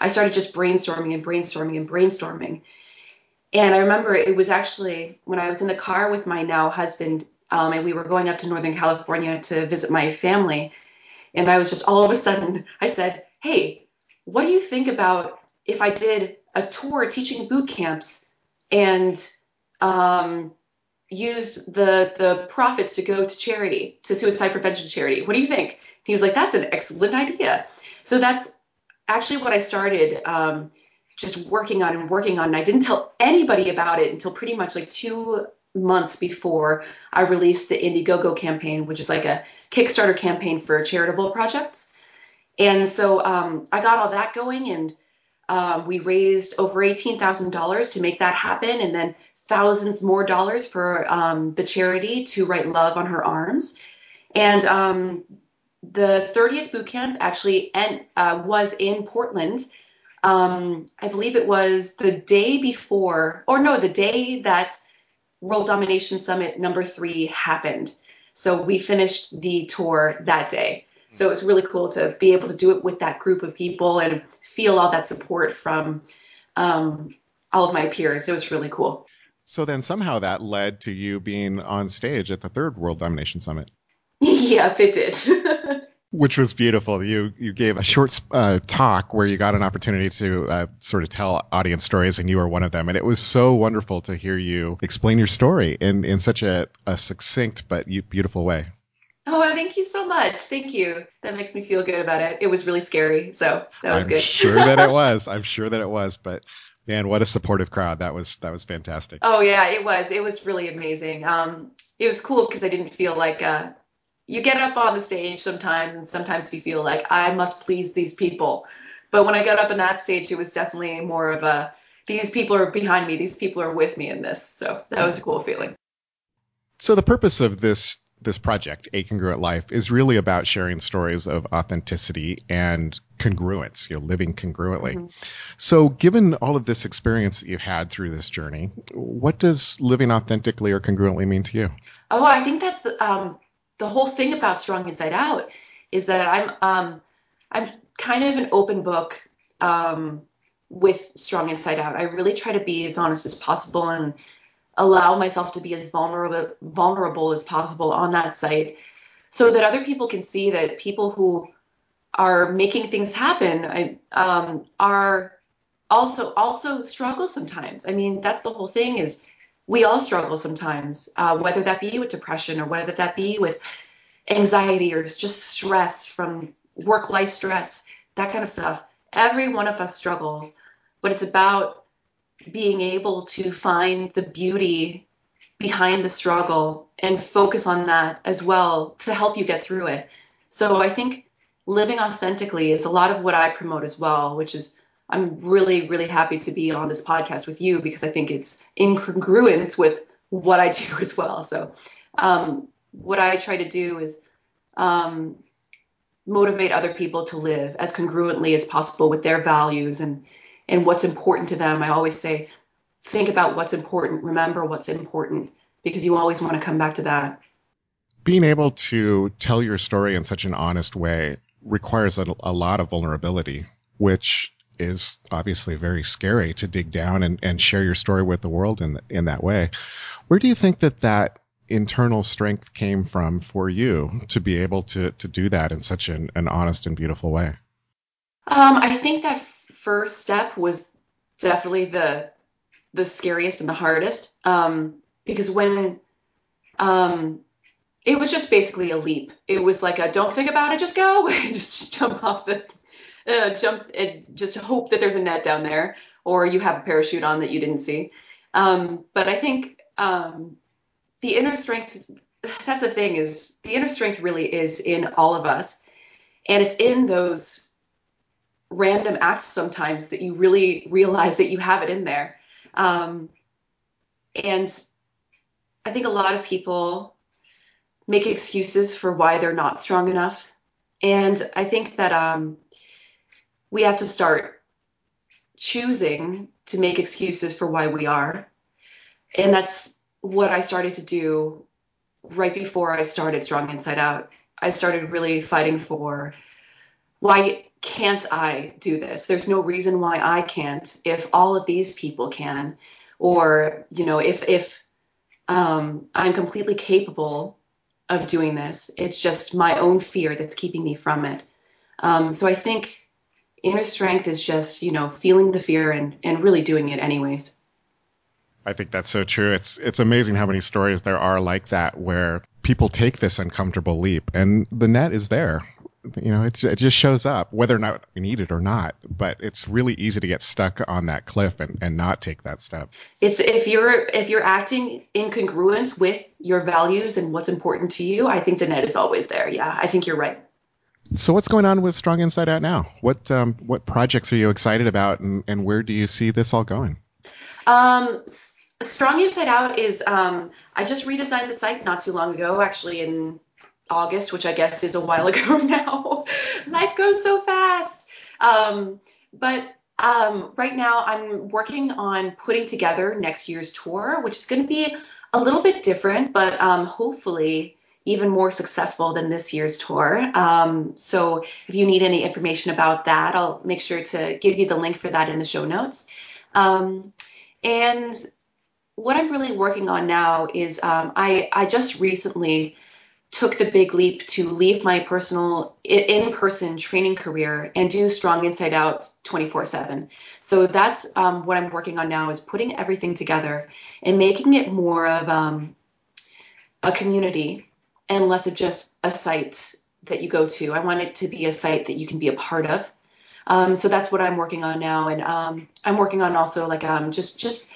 I 0.00 0.08
started 0.08 0.32
just 0.32 0.54
brainstorming 0.54 1.12
and 1.14 1.24
brainstorming 1.24 1.76
and 1.76 1.88
brainstorming. 1.88 2.62
And 3.52 3.74
I 3.74 3.78
remember 3.78 4.14
it 4.14 4.34
was 4.34 4.48
actually 4.48 5.20
when 5.24 5.38
I 5.38 5.48
was 5.48 5.60
in 5.60 5.68
the 5.68 5.74
car 5.74 6.10
with 6.10 6.26
my 6.26 6.42
now 6.42 6.70
husband, 6.70 7.24
um, 7.50 7.72
and 7.72 7.84
we 7.84 7.92
were 7.92 8.04
going 8.04 8.28
up 8.28 8.38
to 8.38 8.48
Northern 8.48 8.74
California 8.74 9.40
to 9.40 9.66
visit 9.66 9.90
my 9.90 10.10
family. 10.10 10.72
And 11.34 11.50
I 11.50 11.58
was 11.58 11.68
just 11.68 11.86
all 11.86 12.04
of 12.04 12.10
a 12.10 12.16
sudden, 12.16 12.64
I 12.80 12.86
said, 12.86 13.24
Hey, 13.40 13.86
what 14.24 14.42
do 14.42 14.48
you 14.48 14.60
think 14.60 14.88
about 14.88 15.40
if 15.66 15.82
I 15.82 15.90
did 15.90 16.36
a 16.54 16.66
tour 16.66 17.08
teaching 17.10 17.48
boot 17.48 17.68
camps 17.68 18.26
and 18.70 19.30
um, 19.80 20.52
use 21.08 21.66
the 21.66 22.12
the 22.16 22.46
profits 22.48 22.96
to 22.96 23.02
go 23.02 23.24
to 23.24 23.36
charity, 23.36 23.98
to 24.04 24.14
suicide 24.14 24.52
prevention 24.52 24.88
charity? 24.88 25.22
What 25.22 25.34
do 25.34 25.40
you 25.40 25.48
think? 25.48 25.80
He 26.04 26.12
was 26.12 26.22
like, 26.22 26.34
That's 26.34 26.54
an 26.54 26.68
excellent 26.72 27.14
idea. 27.14 27.66
So 28.04 28.18
that's 28.18 28.48
actually 29.10 29.38
what 29.38 29.52
I 29.52 29.58
started 29.58 30.22
um, 30.24 30.70
just 31.16 31.50
working 31.50 31.82
on 31.82 31.96
and 31.96 32.08
working 32.08 32.38
on. 32.38 32.46
And 32.46 32.56
I 32.56 32.62
didn't 32.62 32.82
tell 32.82 33.12
anybody 33.20 33.70
about 33.70 33.98
it 33.98 34.12
until 34.12 34.32
pretty 34.32 34.54
much 34.54 34.74
like 34.74 34.88
two 34.88 35.46
months 35.74 36.16
before 36.16 36.84
I 37.12 37.22
released 37.22 37.68
the 37.68 37.78
Indiegogo 37.78 38.36
campaign, 38.36 38.86
which 38.86 39.00
is 39.00 39.08
like 39.08 39.24
a 39.24 39.44
Kickstarter 39.70 40.16
campaign 40.16 40.60
for 40.60 40.82
charitable 40.82 41.30
projects. 41.30 41.92
And 42.58 42.88
so 42.88 43.24
um, 43.24 43.64
I 43.72 43.80
got 43.80 43.98
all 43.98 44.10
that 44.10 44.34
going, 44.34 44.68
and 44.68 44.96
um, 45.48 45.86
we 45.86 46.00
raised 46.00 46.58
over 46.58 46.80
$18,000 46.80 47.92
to 47.92 48.00
make 48.02 48.18
that 48.18 48.34
happen, 48.34 48.80
and 48.80 48.94
then 48.94 49.14
thousands 49.34 50.02
more 50.02 50.24
dollars 50.24 50.66
for 50.66 51.10
um, 51.10 51.54
the 51.54 51.64
charity 51.64 52.24
to 52.24 52.46
write 52.46 52.68
love 52.68 52.96
on 52.96 53.06
her 53.06 53.24
arms. 53.24 53.80
And 54.34 54.64
um, 54.64 55.24
the 55.82 56.28
30th 56.34 56.72
boot 56.72 56.86
camp 56.86 57.16
actually 57.20 57.74
and, 57.74 58.02
uh, 58.16 58.42
was 58.44 58.74
in 58.74 59.04
Portland. 59.04 59.60
Um, 60.22 60.86
I 61.00 61.08
believe 61.08 61.36
it 61.36 61.46
was 61.46 61.96
the 61.96 62.12
day 62.12 62.58
before, 62.58 63.44
or 63.46 63.58
no, 63.58 63.78
the 63.78 63.88
day 63.88 64.42
that 64.42 64.76
World 65.40 65.66
Domination 65.66 66.18
Summit 66.18 66.58
number 66.58 66.84
three 66.84 67.26
happened. 67.26 67.94
So 68.34 68.62
we 68.62 68.78
finished 68.78 69.40
the 69.40 69.64
tour 69.64 70.18
that 70.20 70.50
day. 70.50 70.86
So 71.10 71.26
it 71.26 71.30
was 71.30 71.42
really 71.42 71.62
cool 71.62 71.88
to 71.90 72.14
be 72.20 72.34
able 72.34 72.48
to 72.48 72.56
do 72.56 72.70
it 72.76 72.84
with 72.84 73.00
that 73.00 73.18
group 73.18 73.42
of 73.42 73.54
people 73.54 73.98
and 73.98 74.22
feel 74.42 74.78
all 74.78 74.90
that 74.92 75.06
support 75.06 75.52
from 75.52 76.02
um, 76.56 77.14
all 77.52 77.66
of 77.66 77.74
my 77.74 77.86
peers. 77.86 78.28
It 78.28 78.32
was 78.32 78.50
really 78.50 78.68
cool. 78.68 79.08
So 79.42 79.64
then 79.64 79.82
somehow 79.82 80.20
that 80.20 80.42
led 80.42 80.82
to 80.82 80.92
you 80.92 81.18
being 81.18 81.60
on 81.60 81.88
stage 81.88 82.30
at 82.30 82.40
the 82.40 82.48
third 82.48 82.76
World 82.76 83.00
Domination 83.00 83.40
Summit. 83.40 83.70
yep, 84.50 84.78
it 84.80 84.94
did. 84.94 85.82
Which 86.12 86.36
was 86.36 86.54
beautiful. 86.54 87.04
You 87.04 87.32
you 87.38 87.52
gave 87.52 87.76
a 87.76 87.84
short 87.84 88.20
uh, 88.32 88.58
talk 88.66 89.14
where 89.14 89.26
you 89.26 89.36
got 89.36 89.54
an 89.54 89.62
opportunity 89.62 90.10
to 90.10 90.48
uh, 90.48 90.66
sort 90.80 91.04
of 91.04 91.08
tell 91.08 91.46
audience 91.52 91.84
stories, 91.84 92.18
and 92.18 92.28
you 92.28 92.36
were 92.38 92.48
one 92.48 92.64
of 92.64 92.72
them. 92.72 92.88
And 92.88 92.98
it 92.98 93.04
was 93.04 93.20
so 93.20 93.54
wonderful 93.54 94.00
to 94.02 94.16
hear 94.16 94.36
you 94.36 94.76
explain 94.82 95.18
your 95.18 95.28
story 95.28 95.76
in, 95.80 96.04
in 96.04 96.18
such 96.18 96.42
a, 96.42 96.68
a 96.84 96.96
succinct 96.98 97.68
but 97.68 97.86
beautiful 97.86 98.44
way. 98.44 98.66
Oh, 99.26 99.54
thank 99.54 99.76
you 99.76 99.84
so 99.84 100.06
much. 100.06 100.40
Thank 100.46 100.74
you. 100.74 101.06
That 101.22 101.36
makes 101.36 101.54
me 101.54 101.62
feel 101.62 101.84
good 101.84 102.00
about 102.00 102.22
it. 102.22 102.38
It 102.40 102.48
was 102.48 102.66
really 102.66 102.80
scary, 102.80 103.32
so 103.32 103.66
that 103.82 103.94
was 103.94 104.02
I'm 104.02 104.08
good. 104.08 104.16
I'm 104.16 104.22
sure 104.22 104.54
that 104.54 104.80
it 104.80 104.90
was. 104.92 105.28
I'm 105.28 105.42
sure 105.42 105.68
that 105.68 105.80
it 105.80 105.88
was. 105.88 106.16
But 106.16 106.44
man, 106.88 107.06
what 107.06 107.22
a 107.22 107.26
supportive 107.26 107.70
crowd. 107.70 108.00
That 108.00 108.14
was 108.14 108.36
that 108.36 108.50
was 108.50 108.64
fantastic. 108.64 109.20
Oh 109.22 109.40
yeah, 109.40 109.68
it 109.68 109.84
was. 109.84 110.10
It 110.10 110.22
was 110.24 110.44
really 110.44 110.68
amazing. 110.68 111.24
Um, 111.24 111.70
it 112.00 112.06
was 112.06 112.20
cool 112.20 112.46
because 112.46 112.64
I 112.64 112.68
didn't 112.68 112.88
feel 112.88 113.16
like 113.16 113.42
uh, 113.42 113.70
you 114.30 114.40
get 114.40 114.58
up 114.58 114.76
on 114.76 114.94
the 114.94 115.00
stage 115.00 115.40
sometimes 115.40 115.96
and 115.96 116.06
sometimes 116.06 116.54
you 116.54 116.60
feel 116.60 116.84
like 116.84 117.04
I 117.10 117.34
must 117.34 117.66
please 117.66 117.94
these 117.94 118.14
people. 118.14 118.64
But 119.10 119.26
when 119.26 119.34
I 119.34 119.44
got 119.44 119.58
up 119.58 119.72
on 119.72 119.78
that 119.78 119.98
stage, 119.98 120.30
it 120.30 120.38
was 120.38 120.52
definitely 120.52 121.00
more 121.00 121.32
of 121.32 121.42
a 121.42 121.74
these 122.06 122.30
people 122.30 122.54
are 122.54 122.70
behind 122.70 123.08
me, 123.08 123.16
these 123.16 123.36
people 123.36 123.60
are 123.60 123.74
with 123.74 123.96
me 123.98 124.08
in 124.08 124.22
this. 124.22 124.40
So 124.40 124.84
that 124.90 125.04
was 125.04 125.18
a 125.18 125.22
cool 125.22 125.40
feeling. 125.40 125.74
So 126.78 126.94
the 126.94 127.02
purpose 127.02 127.40
of 127.40 127.60
this 127.60 127.98
this 128.22 128.38
project, 128.38 128.88
A 128.92 129.02
Congruent 129.02 129.40
Life, 129.40 129.72
is 129.72 129.90
really 129.90 130.16
about 130.16 130.46
sharing 130.46 130.78
stories 130.78 131.26
of 131.26 131.46
authenticity 131.52 132.38
and 132.50 132.98
congruence, 133.18 133.88
you 133.88 133.98
know, 133.98 134.04
living 134.04 134.34
congruently. 134.34 134.94
Mm-hmm. 134.94 135.06
So, 135.56 135.88
given 135.88 136.34
all 136.34 136.54
of 136.54 136.66
this 136.66 136.84
experience 136.84 137.40
that 137.40 137.48
you've 137.48 137.62
had 137.62 137.90
through 137.90 138.10
this 138.10 138.28
journey, 138.28 138.66
what 138.92 139.38
does 139.38 139.80
living 139.80 140.12
authentically 140.12 140.70
or 140.72 140.80
congruently 140.80 141.26
mean 141.26 141.44
to 141.44 141.58
you? 141.58 141.70
Oh, 142.10 142.24
I 142.24 142.44
think 142.44 142.60
that's 142.60 142.82
the 142.82 143.02
um, 143.02 143.38
the 143.80 143.88
whole 143.88 144.06
thing 144.06 144.32
about 144.32 144.60
Strong 144.60 144.88
Inside 144.88 145.12
Out 145.12 145.50
is 145.90 146.06
that 146.06 146.28
I'm 146.28 146.52
um, 146.62 147.00
I'm 147.50 147.68
kind 147.98 148.22
of 148.22 148.36
an 148.36 148.48
open 148.52 148.82
book. 148.82 149.28
Um, 149.60 150.22
with 150.70 151.10
Strong 151.16 151.50
Inside 151.50 151.78
Out. 151.78 151.96
I 151.96 152.02
really 152.02 152.32
try 152.32 152.52
to 152.52 152.60
be 152.60 152.86
as 152.86 152.96
honest 152.96 153.26
as 153.26 153.34
possible 153.34 153.88
and 153.90 154.14
allow 154.78 155.18
myself 155.18 155.52
to 155.52 155.60
be 155.60 155.74
as 155.74 155.90
vulnerable 155.90 156.54
vulnerable 156.62 157.32
as 157.32 157.42
possible 157.42 157.92
on 157.92 158.12
that 158.12 158.36
site 158.36 158.78
so 159.28 159.50
that 159.50 159.64
other 159.64 159.84
people 159.84 160.06
can 160.06 160.22
see 160.22 160.50
that 160.50 160.78
people 160.78 161.10
who 161.10 161.48
are 162.14 162.52
making 162.52 162.88
things 162.88 163.12
happen 163.12 163.64
I, 163.64 163.98
um, 164.12 164.64
are 164.78 165.32
also 165.90 166.32
also 166.34 166.80
struggle 166.80 167.26
sometimes 167.26 167.86
i 167.86 167.90
mean 167.90 168.20
that's 168.20 168.42
the 168.42 168.52
whole 168.52 168.68
thing 168.68 168.98
is 168.98 169.22
we 169.70 169.84
all 169.84 170.00
struggle 170.00 170.36
sometimes 170.36 171.08
uh, 171.16 171.36
whether 171.36 171.62
that 171.62 171.80
be 171.80 171.98
with 171.98 172.08
depression 172.08 172.60
or 172.60 172.66
whether 172.66 172.92
that 172.92 173.16
be 173.16 173.38
with 173.38 173.58
anxiety 174.28 174.92
or 174.92 175.02
just 175.02 175.38
stress 175.54 176.06
from 176.06 176.52
work 176.74 177.10
life 177.10 177.30
stress 177.30 177.84
that 178.16 178.32
kind 178.32 178.44
of 178.44 178.50
stuff 178.50 178.82
every 179.12 179.48
one 179.48 179.68
of 179.68 179.80
us 179.80 179.94
struggles 179.96 180.56
but 181.02 181.12
it's 181.12 181.22
about 181.22 181.80
being 182.52 182.80
able 182.80 183.22
to 183.22 183.50
find 183.50 184.10
the 184.12 184.22
beauty 184.22 185.06
behind 185.58 186.04
the 186.04 186.08
struggle 186.08 186.88
and 187.00 187.22
focus 187.22 187.66
on 187.66 187.86
that 187.86 188.20
as 188.24 188.42
well 188.42 188.90
to 188.98 189.14
help 189.14 189.36
you 189.36 189.44
get 189.44 189.62
through 189.62 189.86
it. 189.86 190.08
So 190.48 190.80
I 190.80 190.88
think 190.88 191.26
living 191.66 191.98
authentically 191.98 192.72
is 192.72 192.84
a 192.84 192.90
lot 192.90 193.10
of 193.10 193.22
what 193.22 193.34
I 193.34 193.50
promote 193.50 193.84
as 193.84 193.98
well, 193.98 194.36
which 194.36 194.54
is 194.54 194.79
I'm 195.10 195.40
really, 195.40 195.88
really 195.88 196.06
happy 196.06 196.38
to 196.38 196.52
be 196.52 196.70
on 196.72 196.88
this 196.88 197.04
podcast 197.04 197.46
with 197.46 197.60
you 197.60 197.80
because 197.80 198.04
I 198.04 198.08
think 198.08 198.30
it's 198.30 198.62
in 198.76 198.96
congruence 198.96 199.76
with 199.76 200.00
what 200.30 200.60
I 200.60 200.70
do 200.72 200.84
as 201.00 201.16
well. 201.16 201.42
So, 201.42 201.72
um, 202.16 202.68
what 202.92 203.18
I 203.18 203.36
try 203.36 203.58
to 203.58 203.68
do 203.68 203.98
is 203.98 204.20
um, 204.76 205.36
motivate 206.26 206.72
other 206.72 206.94
people 206.94 207.24
to 207.24 207.36
live 207.36 207.76
as 207.76 207.92
congruently 207.92 208.54
as 208.54 208.64
possible 208.64 209.10
with 209.10 209.22
their 209.22 209.42
values 209.42 210.00
and 210.00 210.24
and 210.68 210.86
what's 210.86 211.04
important 211.04 211.48
to 211.48 211.56
them. 211.56 211.82
I 211.82 211.88
always 211.88 212.18
say, 212.18 212.48
think 213.04 213.28
about 213.28 213.56
what's 213.56 213.72
important, 213.72 214.22
remember 214.22 214.64
what's 214.64 214.88
important, 214.88 215.52
because 215.82 216.04
you 216.04 216.16
always 216.16 216.40
want 216.40 216.54
to 216.54 216.60
come 216.60 216.78
back 216.78 216.94
to 216.94 217.02
that. 217.02 217.42
Being 218.22 218.44
able 218.44 218.70
to 218.70 219.30
tell 219.40 219.62
your 219.62 219.78
story 219.78 220.14
in 220.14 220.22
such 220.22 220.44
an 220.44 220.54
honest 220.54 220.94
way 220.94 221.38
requires 221.62 222.18
a, 222.18 222.26
a 222.40 222.52
lot 222.52 222.78
of 222.78 222.90
vulnerability, 222.90 223.66
which 223.96 224.52
is 224.80 225.18
obviously 225.30 225.76
very 225.76 226.02
scary 226.02 226.54
to 226.54 226.66
dig 226.66 226.90
down 226.90 227.22
and, 227.22 227.38
and 227.42 227.60
share 227.60 227.84
your 227.84 227.94
story 227.94 228.22
with 228.22 228.40
the 228.40 228.48
world 228.48 228.80
in, 228.80 228.98
in 229.08 229.26
that 229.26 229.44
way. 229.44 229.70
Where 230.28 230.38
do 230.38 230.48
you 230.48 230.54
think 230.54 230.80
that 230.80 231.02
that 231.02 231.38
internal 231.68 232.22
strength 232.22 232.74
came 232.74 233.04
from 233.04 233.40
for 233.40 233.68
you 233.68 234.22
to 234.28 234.40
be 234.40 234.58
able 234.58 234.82
to, 234.82 235.12
to 235.12 235.28
do 235.28 235.48
that 235.50 235.72
in 235.72 235.80
such 235.80 236.08
an, 236.08 236.30
an 236.34 236.48
honest 236.48 236.86
and 236.86 236.96
beautiful 236.96 237.30
way? 237.30 237.54
Um, 238.46 238.76
I 238.76 238.96
think 238.96 239.22
that 239.22 239.40
first 239.40 240.18
step 240.18 240.56
was 240.56 240.90
definitely 241.38 241.86
the 241.86 242.30
the 242.92 243.04
scariest 243.04 243.60
and 243.60 243.68
the 243.68 243.74
hardest 243.74 244.34
um, 244.44 244.96
because 245.24 245.48
when 245.48 246.00
um, 246.76 247.40
it 248.04 248.18
was 248.18 248.30
just 248.30 248.50
basically 248.50 248.90
a 248.90 248.96
leap. 248.96 249.32
It 249.46 249.62
was 249.62 249.82
like 249.82 249.98
a 249.98 250.10
don't 250.10 250.34
think 250.34 250.50
about 250.50 250.72
it, 250.72 250.80
just 250.80 250.96
go, 250.96 251.28
just 251.30 251.94
jump 251.94 252.24
off 252.24 252.46
the 252.46 252.64
uh, 253.26 253.50
jump 253.50 253.90
and 253.94 254.24
just 254.34 254.56
hope 254.56 254.90
that 254.90 255.00
there's 255.00 255.14
a 255.14 255.22
net 255.22 255.42
down 255.42 255.62
there 255.62 255.96
or 256.24 256.46
you 256.46 256.60
have 256.60 256.78
a 256.78 256.84
parachute 256.84 257.22
on 257.22 257.40
that 257.40 257.50
you 257.50 257.60
didn't 257.60 257.78
see. 257.78 258.10
Um, 258.54 259.04
but 259.14 259.28
I 259.28 259.34
think 259.34 259.80
um, 259.98 260.56
the 261.20 261.36
inner 261.36 261.56
strength. 261.56 262.04
That's 262.64 262.80
the 262.80 262.90
thing 262.90 263.16
is 263.16 263.58
the 263.62 263.74
inner 263.74 263.88
strength 263.88 264.20
really 264.20 264.52
is 264.52 264.80
in 264.80 265.06
all 265.18 265.34
of 265.34 265.44
us, 265.44 265.82
and 266.48 266.62
it's 266.62 266.74
in 266.76 267.06
those 267.06 267.70
random 268.70 269.18
acts 269.20 269.44
sometimes 269.44 270.08
that 270.08 270.22
you 270.22 270.34
really 270.34 270.86
realize 270.90 271.36
that 271.36 271.50
you 271.50 271.58
have 271.58 271.82
it 271.82 271.90
in 271.90 272.04
there. 272.04 272.36
Um, 272.74 273.28
and 274.42 274.72
I 275.84 275.92
think 275.92 276.06
a 276.06 276.10
lot 276.10 276.34
of 276.34 276.44
people 276.44 277.16
make 278.06 278.26
excuses 278.26 278.96
for 278.96 279.12
why 279.12 279.38
they're 279.38 279.52
not 279.52 279.80
strong 279.80 280.08
enough. 280.08 280.46
And 281.02 281.42
I 281.56 281.64
think 281.64 281.96
that 281.96 282.12
um, 282.12 282.56
we 283.70 283.82
have 283.82 283.98
to 283.98 284.04
start 284.04 284.62
choosing 285.56 286.48
to 286.66 286.78
make 286.78 286.98
excuses 286.98 287.54
for 287.54 287.66
why 287.66 287.86
we 287.88 288.06
are. 288.06 288.50
And 289.36 289.52
that's 289.52 290.00
what 290.20 290.50
I 290.50 290.60
started 290.60 290.94
to 290.94 291.02
do 291.02 291.64
right 292.22 292.52
before 292.52 292.92
I 292.92 293.02
started 293.02 293.44
Strong 293.44 293.70
Inside 293.70 293.98
Out. 293.98 294.32
I 294.58 294.70
started 294.70 295.10
really 295.10 295.40
fighting 295.40 295.78
for 295.78 296.34
why 297.20 297.66
can't 297.80 298.26
I 298.30 298.74
do 298.80 298.98
this? 298.98 299.26
There's 299.26 299.48
no 299.48 299.60
reason 299.60 300.00
why 300.00 300.20
I 300.22 300.42
can't 300.42 300.98
if 301.04 301.28
all 301.32 301.56
of 301.56 301.66
these 301.66 301.94
people 301.94 302.28
can. 302.28 302.76
Or, 303.18 303.86
you 303.90 304.06
know, 304.06 304.18
if 304.18 304.48
if 304.48 304.82
um, 305.48 306.06
I'm 306.14 306.32
completely 306.32 306.74
capable 306.74 307.58
of 308.10 308.26
doing 308.26 308.54
this. 308.54 308.90
It's 308.98 309.22
just 309.22 309.54
my 309.54 309.78
own 309.78 310.00
fear 310.00 310.34
that's 310.34 310.54
keeping 310.54 310.84
me 310.84 310.94
from 310.94 311.24
it. 311.24 311.42
Um, 312.00 312.32
so 312.32 312.46
I 312.46 312.54
think 312.54 313.08
inner 313.62 313.82
strength 313.82 314.26
is 314.26 314.42
just, 314.42 314.82
you 314.82 314.92
know, 314.92 315.08
feeling 315.08 315.52
the 315.52 315.60
fear 315.60 315.90
and, 315.90 316.16
and 316.22 316.40
really 316.40 316.62
doing 316.62 316.88
it 316.88 317.00
anyways. 317.00 317.56
I 318.64 318.74
think 318.74 318.90
that's 318.90 319.08
so 319.08 319.24
true. 319.24 319.52
It's 319.52 319.78
it's 319.78 320.00
amazing 320.00 320.34
how 320.34 320.44
many 320.44 320.60
stories 320.60 321.02
there 321.02 321.18
are 321.18 321.40
like 321.40 321.68
that 321.68 321.98
where 321.98 322.42
people 322.62 322.90
take 322.90 323.16
this 323.16 323.38
uncomfortable 323.38 323.98
leap 323.98 324.30
and 324.34 324.66
the 324.70 324.86
net 324.86 325.14
is 325.14 325.30
there 325.30 325.62
you 326.16 326.30
know, 326.30 326.42
it's, 326.44 326.64
it 326.64 326.76
just 326.76 326.96
shows 326.96 327.26
up 327.26 327.52
whether 327.52 327.74
or 327.74 327.78
not 327.78 328.04
we 328.14 328.22
need 328.22 328.40
it 328.40 328.50
or 328.50 328.60
not. 328.60 328.94
But 329.06 329.38
it's 329.40 329.68
really 329.68 329.94
easy 329.94 330.20
to 330.20 330.26
get 330.26 330.40
stuck 330.42 330.80
on 330.88 331.06
that 331.06 331.26
cliff 331.26 331.60
and, 331.60 331.78
and 331.82 331.96
not 331.96 332.20
take 332.20 332.42
that 332.44 332.60
step. 332.60 332.90
It's 333.20 333.40
if 333.40 333.66
you're 333.66 333.92
if 333.92 334.28
you're 334.28 334.42
acting 334.42 335.06
in 335.12 335.30
congruence 335.30 335.98
with 335.98 336.26
your 336.38 336.62
values 336.62 337.18
and 337.18 337.32
what's 337.32 337.48
important 337.48 337.92
to 337.92 338.04
you, 338.04 338.26
I 338.26 338.40
think 338.40 338.58
the 338.58 338.66
net 338.66 338.84
is 338.84 338.96
always 338.96 339.26
there. 339.26 339.48
Yeah, 339.48 339.78
I 339.80 339.86
think 339.86 340.06
you're 340.06 340.16
right. 340.16 340.42
So 341.14 341.32
what's 341.32 341.48
going 341.48 341.64
on 341.64 341.82
with 341.82 341.96
Strong 341.96 342.20
Inside 342.20 342.48
Out 342.48 342.62
now? 342.62 342.86
What 343.00 343.30
um, 343.32 343.54
what 343.66 343.84
projects 343.84 344.32
are 344.32 344.36
you 344.36 344.48
excited 344.48 344.86
about, 344.86 345.18
and, 345.18 345.42
and 345.48 345.64
where 345.64 345.82
do 345.82 345.92
you 345.92 346.06
see 346.06 346.30
this 346.30 346.54
all 346.54 346.62
going? 346.62 346.98
Um, 347.66 348.22
Strong 348.80 349.20
Inside 349.20 349.48
Out 349.48 349.78
is 349.78 350.04
um, 350.06 350.52
I 350.76 350.84
just 350.84 351.06
redesigned 351.06 351.48
the 351.48 351.52
site 351.52 351.84
not 351.84 352.00
too 352.00 352.12
long 352.12 352.34
ago, 352.34 352.60
actually 352.60 353.00
in 353.00 353.40
August, 353.90 354.32
which 354.32 354.46
I 354.46 354.52
guess 354.52 354.84
is 354.84 354.94
a 354.94 355.00
while 355.00 355.26
ago 355.26 355.56
now. 355.56 356.24
Life 356.68 356.96
goes 356.96 357.20
so 357.22 357.40
fast. 357.40 358.08
Um, 358.40 359.00
but 359.32 359.74
um, 359.98 360.52
right 360.56 360.76
now, 360.76 361.02
I'm 361.04 361.48
working 361.48 361.90
on 361.90 362.30
putting 362.32 362.66
together 362.66 363.16
next 363.18 363.48
year's 363.48 363.72
tour, 363.72 364.22
which 364.22 364.36
is 364.36 364.46
going 364.46 364.62
to 364.62 364.68
be 364.68 364.94
a 365.32 365.40
little 365.40 365.62
bit 365.62 365.82
different, 365.82 366.32
but 366.32 366.58
um, 366.60 366.86
hopefully 366.86 367.76
even 368.10 368.28
more 368.28 368.50
successful 368.50 369.12
than 369.12 369.28
this 369.28 369.52
year's 369.52 369.78
tour. 369.78 370.30
Um, 370.34 370.96
so 370.96 371.42
if 371.42 371.74
you 371.74 371.86
need 371.86 372.02
any 372.02 372.22
information 372.24 372.72
about 372.72 373.04
that, 373.04 373.36
I'll 373.36 373.60
make 373.64 373.80
sure 373.80 374.02
to 374.02 374.38
give 374.40 374.58
you 374.58 374.66
the 374.66 374.76
link 374.76 374.96
for 374.96 375.08
that 375.08 375.28
in 375.28 375.38
the 375.38 375.44
show 375.44 375.64
notes. 375.64 376.06
Um, 376.54 377.12
and 377.62 378.14
what 378.96 379.16
I'm 379.16 379.30
really 379.30 379.52
working 379.52 379.88
on 379.88 380.06
now 380.06 380.48
is 380.52 380.82
um, 380.82 381.12
I, 381.14 381.48
I 381.52 381.66
just 381.66 382.00
recently 382.00 382.76
took 383.30 383.58
the 383.58 383.70
big 383.70 383.94
leap 383.94 384.26
to 384.26 384.50
leave 384.50 384.82
my 384.82 384.98
personal 384.98 385.76
in-person 385.84 386.76
training 386.76 387.14
career 387.14 387.70
and 387.76 387.88
do 387.88 388.08
strong 388.08 388.44
inside 388.44 388.74
out 388.74 389.02
24-7 389.22 390.08
so 390.42 390.66
that's 390.66 391.06
um, 391.14 391.46
what 391.46 391.56
i'm 391.56 391.70
working 391.70 391.96
on 391.96 392.08
now 392.08 392.28
is 392.30 392.40
putting 392.40 392.76
everything 392.76 393.14
together 393.14 393.68
and 394.02 394.18
making 394.18 394.54
it 394.54 394.72
more 394.72 395.06
of 395.06 395.28
um, 395.28 395.76
a 396.82 396.90
community 396.90 397.69
and 398.10 398.28
less 398.28 398.46
of 398.46 398.54
just 398.54 398.92
a 399.04 399.10
site 399.10 399.74
that 400.02 400.20
you 400.20 400.28
go 400.28 400.48
to. 400.48 400.72
I 400.72 400.80
want 400.80 401.00
it 401.00 401.14
to 401.16 401.28
be 401.28 401.46
a 401.46 401.52
site 401.52 401.86
that 401.86 401.94
you 401.94 402.06
can 402.06 402.18
be 402.18 402.28
a 402.28 402.34
part 402.34 402.66
of. 402.66 402.92
Um, 403.46 403.74
so 403.74 403.88
that's 403.88 404.12
what 404.12 404.20
i'm 404.20 404.36
working 404.36 404.64
on 404.64 404.80
now. 404.80 405.08
And 405.08 405.22
um, 405.22 405.68
i'm 405.84 405.96
working 405.96 406.20
on 406.20 406.36
also 406.36 406.68
like 406.68 406.84
um, 406.84 407.12
just 407.12 407.40
just 407.40 407.70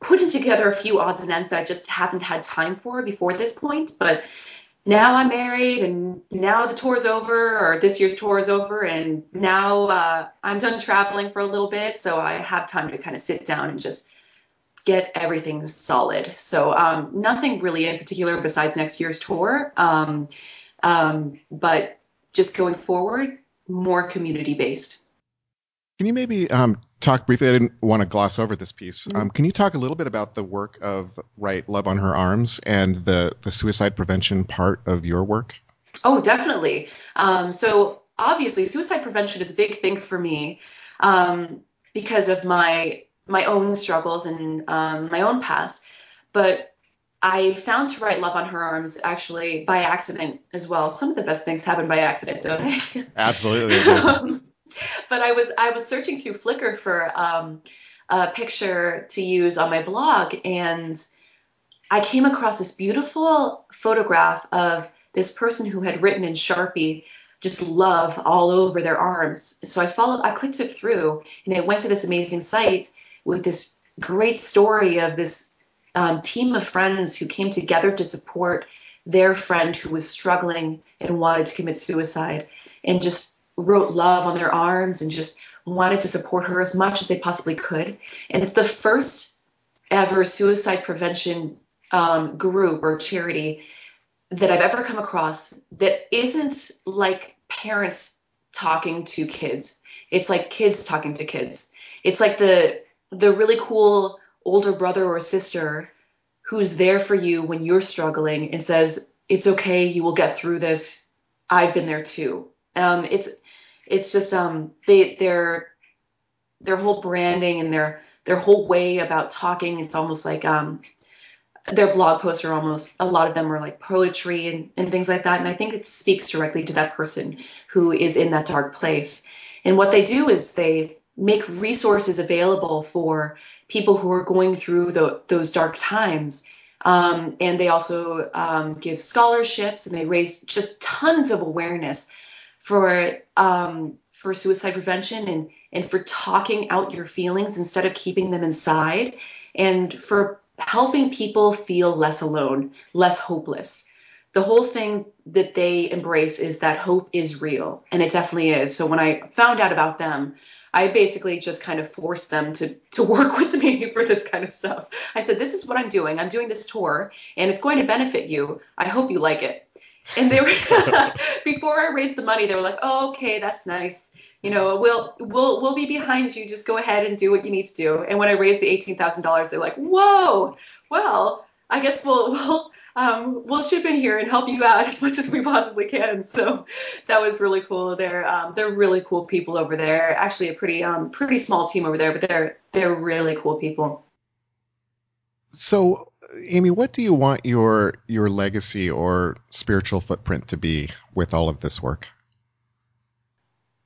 putting 0.00 0.30
together 0.30 0.68
a 0.68 0.72
few 0.72 1.00
odds 1.00 1.20
and 1.20 1.30
ends 1.30 1.48
that 1.48 1.58
i 1.58 1.64
just 1.64 1.88
haven't 1.88 2.22
had 2.22 2.42
time 2.42 2.76
for 2.76 3.02
before 3.02 3.32
this 3.32 3.52
point. 3.52 3.92
But 3.98 4.24
now 4.84 5.14
I'm 5.14 5.28
married 5.28 5.78
and 5.78 6.20
now 6.30 6.66
the 6.66 6.74
tour's 6.74 7.04
over 7.04 7.58
or 7.58 7.78
this 7.80 7.98
year's 7.98 8.16
tour 8.16 8.38
is 8.38 8.48
over 8.48 8.84
and 8.84 9.22
now 9.32 9.86
uh, 9.86 10.28
I'm 10.44 10.58
done 10.58 10.78
traveling 10.78 11.30
for 11.30 11.40
a 11.40 11.46
little 11.46 11.68
bit. 11.68 12.00
So 12.00 12.20
I 12.20 12.34
have 12.34 12.66
time 12.66 12.90
to 12.90 12.98
kind 12.98 13.16
of 13.16 13.22
sit 13.22 13.44
down 13.44 13.68
and 13.70 13.80
just 13.80 14.08
get 14.86 15.10
everything 15.14 15.66
solid. 15.66 16.34
So 16.36 16.72
um, 16.72 17.10
nothing 17.12 17.60
really 17.60 17.86
in 17.86 17.98
particular 17.98 18.40
besides 18.40 18.76
next 18.76 18.98
year's 19.00 19.18
tour. 19.18 19.72
Um, 19.76 20.28
um, 20.82 21.38
but 21.50 21.98
just 22.32 22.56
going 22.56 22.74
forward, 22.74 23.36
more 23.68 24.06
community 24.08 24.54
based. 24.54 25.02
Can 25.98 26.06
you 26.06 26.12
maybe 26.12 26.50
um, 26.50 26.80
talk 27.00 27.26
briefly? 27.26 27.48
I 27.48 27.52
didn't 27.52 27.72
want 27.82 28.02
to 28.02 28.06
gloss 28.06 28.38
over 28.38 28.54
this 28.54 28.70
piece. 28.70 29.06
Mm-hmm. 29.06 29.18
Um, 29.18 29.30
can 29.30 29.44
you 29.44 29.52
talk 29.52 29.74
a 29.74 29.78
little 29.78 29.96
bit 29.96 30.06
about 30.06 30.34
the 30.34 30.44
work 30.44 30.78
of 30.80 31.18
Write 31.36 31.68
Love 31.68 31.88
on 31.88 31.98
Her 31.98 32.14
Arms 32.14 32.60
and 32.62 32.96
the, 32.96 33.32
the 33.42 33.50
suicide 33.50 33.96
prevention 33.96 34.44
part 34.44 34.82
of 34.86 35.04
your 35.04 35.24
work? 35.24 35.54
Oh, 36.04 36.20
definitely. 36.20 36.88
Um, 37.16 37.50
so, 37.50 38.02
obviously, 38.18 38.66
suicide 38.66 39.02
prevention 39.02 39.40
is 39.40 39.50
a 39.50 39.54
big 39.54 39.80
thing 39.80 39.96
for 39.96 40.18
me 40.18 40.60
um, 41.00 41.62
because 41.94 42.28
of 42.28 42.44
my 42.44 43.02
my 43.26 43.44
own 43.44 43.74
struggles 43.74 44.26
and 44.26 44.64
um, 44.68 45.08
my 45.10 45.22
own 45.22 45.40
past. 45.40 45.82
But 46.32 46.74
I 47.22 47.52
found 47.54 47.90
to 47.90 48.00
write 48.04 48.20
Love 48.20 48.36
on 48.36 48.48
Her 48.48 48.62
Arms 48.62 48.98
actually 49.02 49.64
by 49.64 49.78
accident 49.78 50.40
as 50.52 50.68
well. 50.68 50.90
Some 50.90 51.10
of 51.10 51.16
the 51.16 51.22
best 51.22 51.44
things 51.44 51.64
happen 51.64 51.88
by 51.88 51.98
accident, 51.98 52.42
don't 52.42 52.60
they? 52.60 53.06
Absolutely. 53.16 53.78
um, 53.92 54.42
but 55.08 55.22
I 55.22 55.32
was 55.32 55.50
I 55.58 55.70
was 55.70 55.86
searching 55.86 56.20
through 56.20 56.34
Flickr 56.34 56.76
for 56.76 57.10
um, 57.18 57.62
a 58.08 58.28
picture 58.28 59.06
to 59.10 59.22
use 59.22 59.58
on 59.58 59.70
my 59.70 59.82
blog, 59.82 60.36
and 60.44 61.04
I 61.90 62.00
came 62.00 62.26
across 62.26 62.58
this 62.58 62.74
beautiful 62.74 63.64
photograph 63.72 64.46
of 64.52 64.90
this 65.12 65.32
person 65.32 65.66
who 65.66 65.80
had 65.80 66.02
written 66.02 66.24
in 66.24 66.34
Sharpie 66.34 67.04
just 67.40 67.68
love 67.68 68.20
all 68.24 68.50
over 68.50 68.82
their 68.82 68.98
arms. 68.98 69.58
So 69.62 69.80
I 69.80 69.86
followed, 69.86 70.22
I 70.22 70.32
clicked 70.32 70.60
it 70.60 70.72
through, 70.72 71.22
and 71.44 71.56
it 71.56 71.66
went 71.66 71.80
to 71.82 71.88
this 71.88 72.04
amazing 72.04 72.40
site 72.40 72.90
with 73.26 73.42
this 73.44 73.80
great 74.00 74.38
story 74.38 74.98
of 74.98 75.16
this 75.16 75.54
um, 75.94 76.22
team 76.22 76.54
of 76.54 76.66
friends 76.66 77.16
who 77.16 77.26
came 77.26 77.50
together 77.50 77.90
to 77.90 78.04
support 78.04 78.66
their 79.04 79.34
friend 79.34 79.76
who 79.76 79.90
was 79.90 80.08
struggling 80.08 80.82
and 81.00 81.20
wanted 81.20 81.46
to 81.46 81.54
commit 81.54 81.76
suicide, 81.76 82.46
and 82.84 83.02
just 83.02 83.42
wrote 83.56 83.92
love 83.92 84.26
on 84.26 84.36
their 84.36 84.52
arms 84.52 85.00
and 85.00 85.10
just 85.10 85.38
wanted 85.64 86.00
to 86.00 86.08
support 86.08 86.44
her 86.44 86.60
as 86.60 86.74
much 86.74 87.00
as 87.00 87.08
they 87.08 87.18
possibly 87.18 87.54
could. 87.54 87.96
And 88.30 88.42
it's 88.42 88.52
the 88.52 88.64
first 88.64 89.36
ever 89.90 90.24
suicide 90.24 90.84
prevention 90.84 91.56
um, 91.92 92.36
group 92.36 92.82
or 92.82 92.98
charity 92.98 93.62
that 94.30 94.50
I've 94.50 94.60
ever 94.60 94.82
come 94.82 94.98
across 94.98 95.60
that 95.78 96.06
isn't 96.14 96.72
like 96.84 97.36
parents 97.48 98.20
talking 98.52 99.04
to 99.04 99.26
kids. 99.26 99.82
It's 100.10 100.28
like 100.28 100.50
kids 100.50 100.84
talking 100.84 101.14
to 101.14 101.24
kids. 101.24 101.72
It's 102.02 102.20
like 102.20 102.38
the 102.38 102.80
the 103.18 103.32
really 103.32 103.56
cool 103.60 104.20
older 104.44 104.72
brother 104.72 105.04
or 105.04 105.20
sister 105.20 105.90
who's 106.42 106.76
there 106.76 107.00
for 107.00 107.14
you 107.14 107.42
when 107.42 107.64
you're 107.64 107.80
struggling 107.80 108.52
and 108.52 108.62
says, 108.62 109.10
"It's 109.28 109.46
okay, 109.46 109.86
you 109.86 110.02
will 110.04 110.12
get 110.14 110.36
through 110.36 110.60
this. 110.60 111.08
I've 111.50 111.74
been 111.74 111.86
there 111.86 112.02
too." 112.02 112.48
Um, 112.76 113.04
it's 113.04 113.28
it's 113.86 114.12
just 114.12 114.32
um, 114.32 114.72
they 114.86 115.16
their 115.16 115.68
their 116.60 116.76
whole 116.76 117.00
branding 117.00 117.60
and 117.60 117.72
their 117.72 118.00
their 118.24 118.38
whole 118.38 118.66
way 118.66 118.98
about 118.98 119.30
talking. 119.30 119.80
It's 119.80 119.94
almost 119.94 120.24
like 120.24 120.44
um, 120.44 120.80
their 121.72 121.92
blog 121.92 122.20
posts 122.20 122.44
are 122.44 122.52
almost 122.52 122.96
a 123.00 123.04
lot 123.04 123.28
of 123.28 123.34
them 123.34 123.52
are 123.52 123.60
like 123.60 123.80
poetry 123.80 124.46
and, 124.48 124.70
and 124.76 124.90
things 124.92 125.08
like 125.08 125.24
that 125.24 125.40
and 125.40 125.48
i 125.48 125.52
think 125.52 125.74
it 125.74 125.84
speaks 125.84 126.30
directly 126.30 126.64
to 126.64 126.74
that 126.74 126.94
person 126.94 127.36
who 127.68 127.92
is 127.92 128.16
in 128.16 128.30
that 128.30 128.46
dark 128.46 128.74
place 128.74 129.26
and 129.64 129.76
what 129.76 129.90
they 129.90 130.04
do 130.04 130.28
is 130.28 130.54
they 130.54 130.95
make 131.16 131.48
resources 131.48 132.18
available 132.18 132.82
for 132.82 133.38
people 133.68 133.96
who 133.96 134.12
are 134.12 134.24
going 134.24 134.54
through 134.56 134.92
the, 134.92 135.20
those 135.28 135.52
dark 135.52 135.76
times 135.78 136.46
um, 136.84 137.36
and 137.40 137.58
they 137.58 137.68
also 137.68 138.30
um, 138.34 138.74
give 138.74 138.98
scholarships 138.98 139.86
and 139.86 139.96
they 139.96 140.06
raise 140.06 140.42
just 140.42 140.80
tons 140.80 141.30
of 141.30 141.40
awareness 141.40 142.10
for 142.58 143.18
um, 143.36 143.98
for 144.12 144.34
suicide 144.34 144.72
prevention 144.72 145.28
and 145.28 145.50
and 145.72 145.84
for 145.84 146.00
talking 146.04 146.70
out 146.70 146.94
your 146.94 147.06
feelings 147.06 147.58
instead 147.58 147.86
of 147.86 147.94
keeping 147.94 148.30
them 148.30 148.44
inside 148.44 149.16
and 149.54 149.98
for 149.98 150.40
helping 150.58 151.10
people 151.10 151.52
feel 151.52 151.94
less 151.94 152.22
alone, 152.22 152.72
less 152.94 153.18
hopeless. 153.20 153.92
The 154.36 154.42
whole 154.42 154.64
thing 154.64 155.06
that 155.24 155.54
they 155.54 155.90
embrace 155.90 156.38
is 156.38 156.58
that 156.58 156.76
hope 156.76 157.08
is 157.14 157.40
real, 157.40 157.82
and 157.90 158.02
it 158.02 158.12
definitely 158.12 158.50
is. 158.50 158.76
So 158.76 158.86
when 158.86 158.98
I 158.98 159.22
found 159.30 159.60
out 159.60 159.72
about 159.72 159.96
them, 159.96 160.34
I 160.74 160.88
basically 160.88 161.38
just 161.38 161.62
kind 161.62 161.80
of 161.80 161.90
forced 161.90 162.28
them 162.28 162.52
to 162.58 162.74
to 162.96 163.02
work 163.16 163.38
with 163.38 163.54
me 163.54 163.88
for 163.88 164.04
this 164.04 164.28
kind 164.28 164.44
of 164.44 164.52
stuff. 164.52 164.88
I 165.14 165.22
said, 165.22 165.38
"This 165.38 165.54
is 165.54 165.64
what 165.64 165.78
I'm 165.78 165.88
doing. 165.88 166.18
I'm 166.18 166.28
doing 166.28 166.48
this 166.48 166.66
tour, 166.66 167.12
and 167.38 167.50
it's 167.50 167.62
going 167.62 167.78
to 167.78 167.84
benefit 167.84 168.28
you. 168.28 168.60
I 168.76 168.86
hope 168.88 169.10
you 169.10 169.20
like 169.20 169.42
it." 169.42 169.66
And 170.18 170.30
they 170.30 170.42
were 170.42 170.48
before 171.44 171.80
I 171.80 171.92
raised 171.94 172.16
the 172.16 172.28
money, 172.30 172.44
they 172.44 172.56
were 172.56 172.68
like, 172.70 172.80
"Oh, 172.82 173.08
okay, 173.12 173.38
that's 173.38 173.66
nice." 173.66 174.14
you 174.42 174.50
know, 174.50 174.76
we'll 174.76 175.14
we'll 175.18 175.62
we'll 175.62 175.74
be 175.74 175.86
behind 175.86 176.36
you. 176.36 176.46
Just 176.46 176.66
go 176.66 176.76
ahead 176.76 177.06
and 177.06 177.16
do 177.16 177.30
what 177.30 177.42
you 177.46 177.50
need 177.50 177.64
to 177.64 177.74
do. 177.74 178.04
And 178.04 178.18
when 178.18 178.28
I 178.28 178.32
raised 178.32 178.60
the 178.60 178.68
eighteen 178.68 178.96
thousand 178.96 179.22
dollars, 179.22 179.48
they're 179.48 179.66
like, 179.68 179.76
whoa, 179.76 180.58
well, 180.90 181.46
I 181.70 181.80
guess 181.80 182.04
we'll 182.04 182.32
we'll 182.48 182.70
um, 182.96 183.42
we'll 183.44 183.62
chip 183.62 183.84
in 183.84 183.94
here 183.94 184.18
and 184.18 184.28
help 184.28 184.48
you 184.48 184.64
out 184.64 184.86
as 184.86 185.02
much 185.02 185.18
as 185.18 185.30
we 185.30 185.42
possibly 185.42 185.84
can. 185.84 186.24
So 186.24 186.64
that 187.06 187.20
was 187.20 187.40
really 187.40 187.60
cool. 187.60 187.94
They're 187.94 188.26
um, 188.26 188.54
they're 188.54 188.72
really 188.72 189.02
cool 189.02 189.26
people 189.26 189.58
over 189.58 189.76
there. 189.76 190.16
Actually, 190.16 190.48
a 190.48 190.54
pretty 190.54 190.82
um, 190.82 191.10
pretty 191.10 191.38
small 191.38 191.68
team 191.68 191.84
over 191.84 191.98
there, 191.98 192.12
but 192.12 192.22
they're 192.22 192.58
they're 192.72 192.94
really 192.94 193.36
cool 193.36 193.56
people. 193.56 194.02
So, 195.50 196.10
Amy, 196.48 196.70
what 196.70 196.94
do 196.94 197.02
you 197.02 197.12
want 197.12 197.44
your 197.44 197.94
your 198.08 198.30
legacy 198.30 198.90
or 198.90 199.36
spiritual 199.50 200.00
footprint 200.00 200.48
to 200.48 200.56
be 200.56 200.88
with 201.14 201.34
all 201.34 201.50
of 201.50 201.60
this 201.60 201.82
work? 201.82 202.08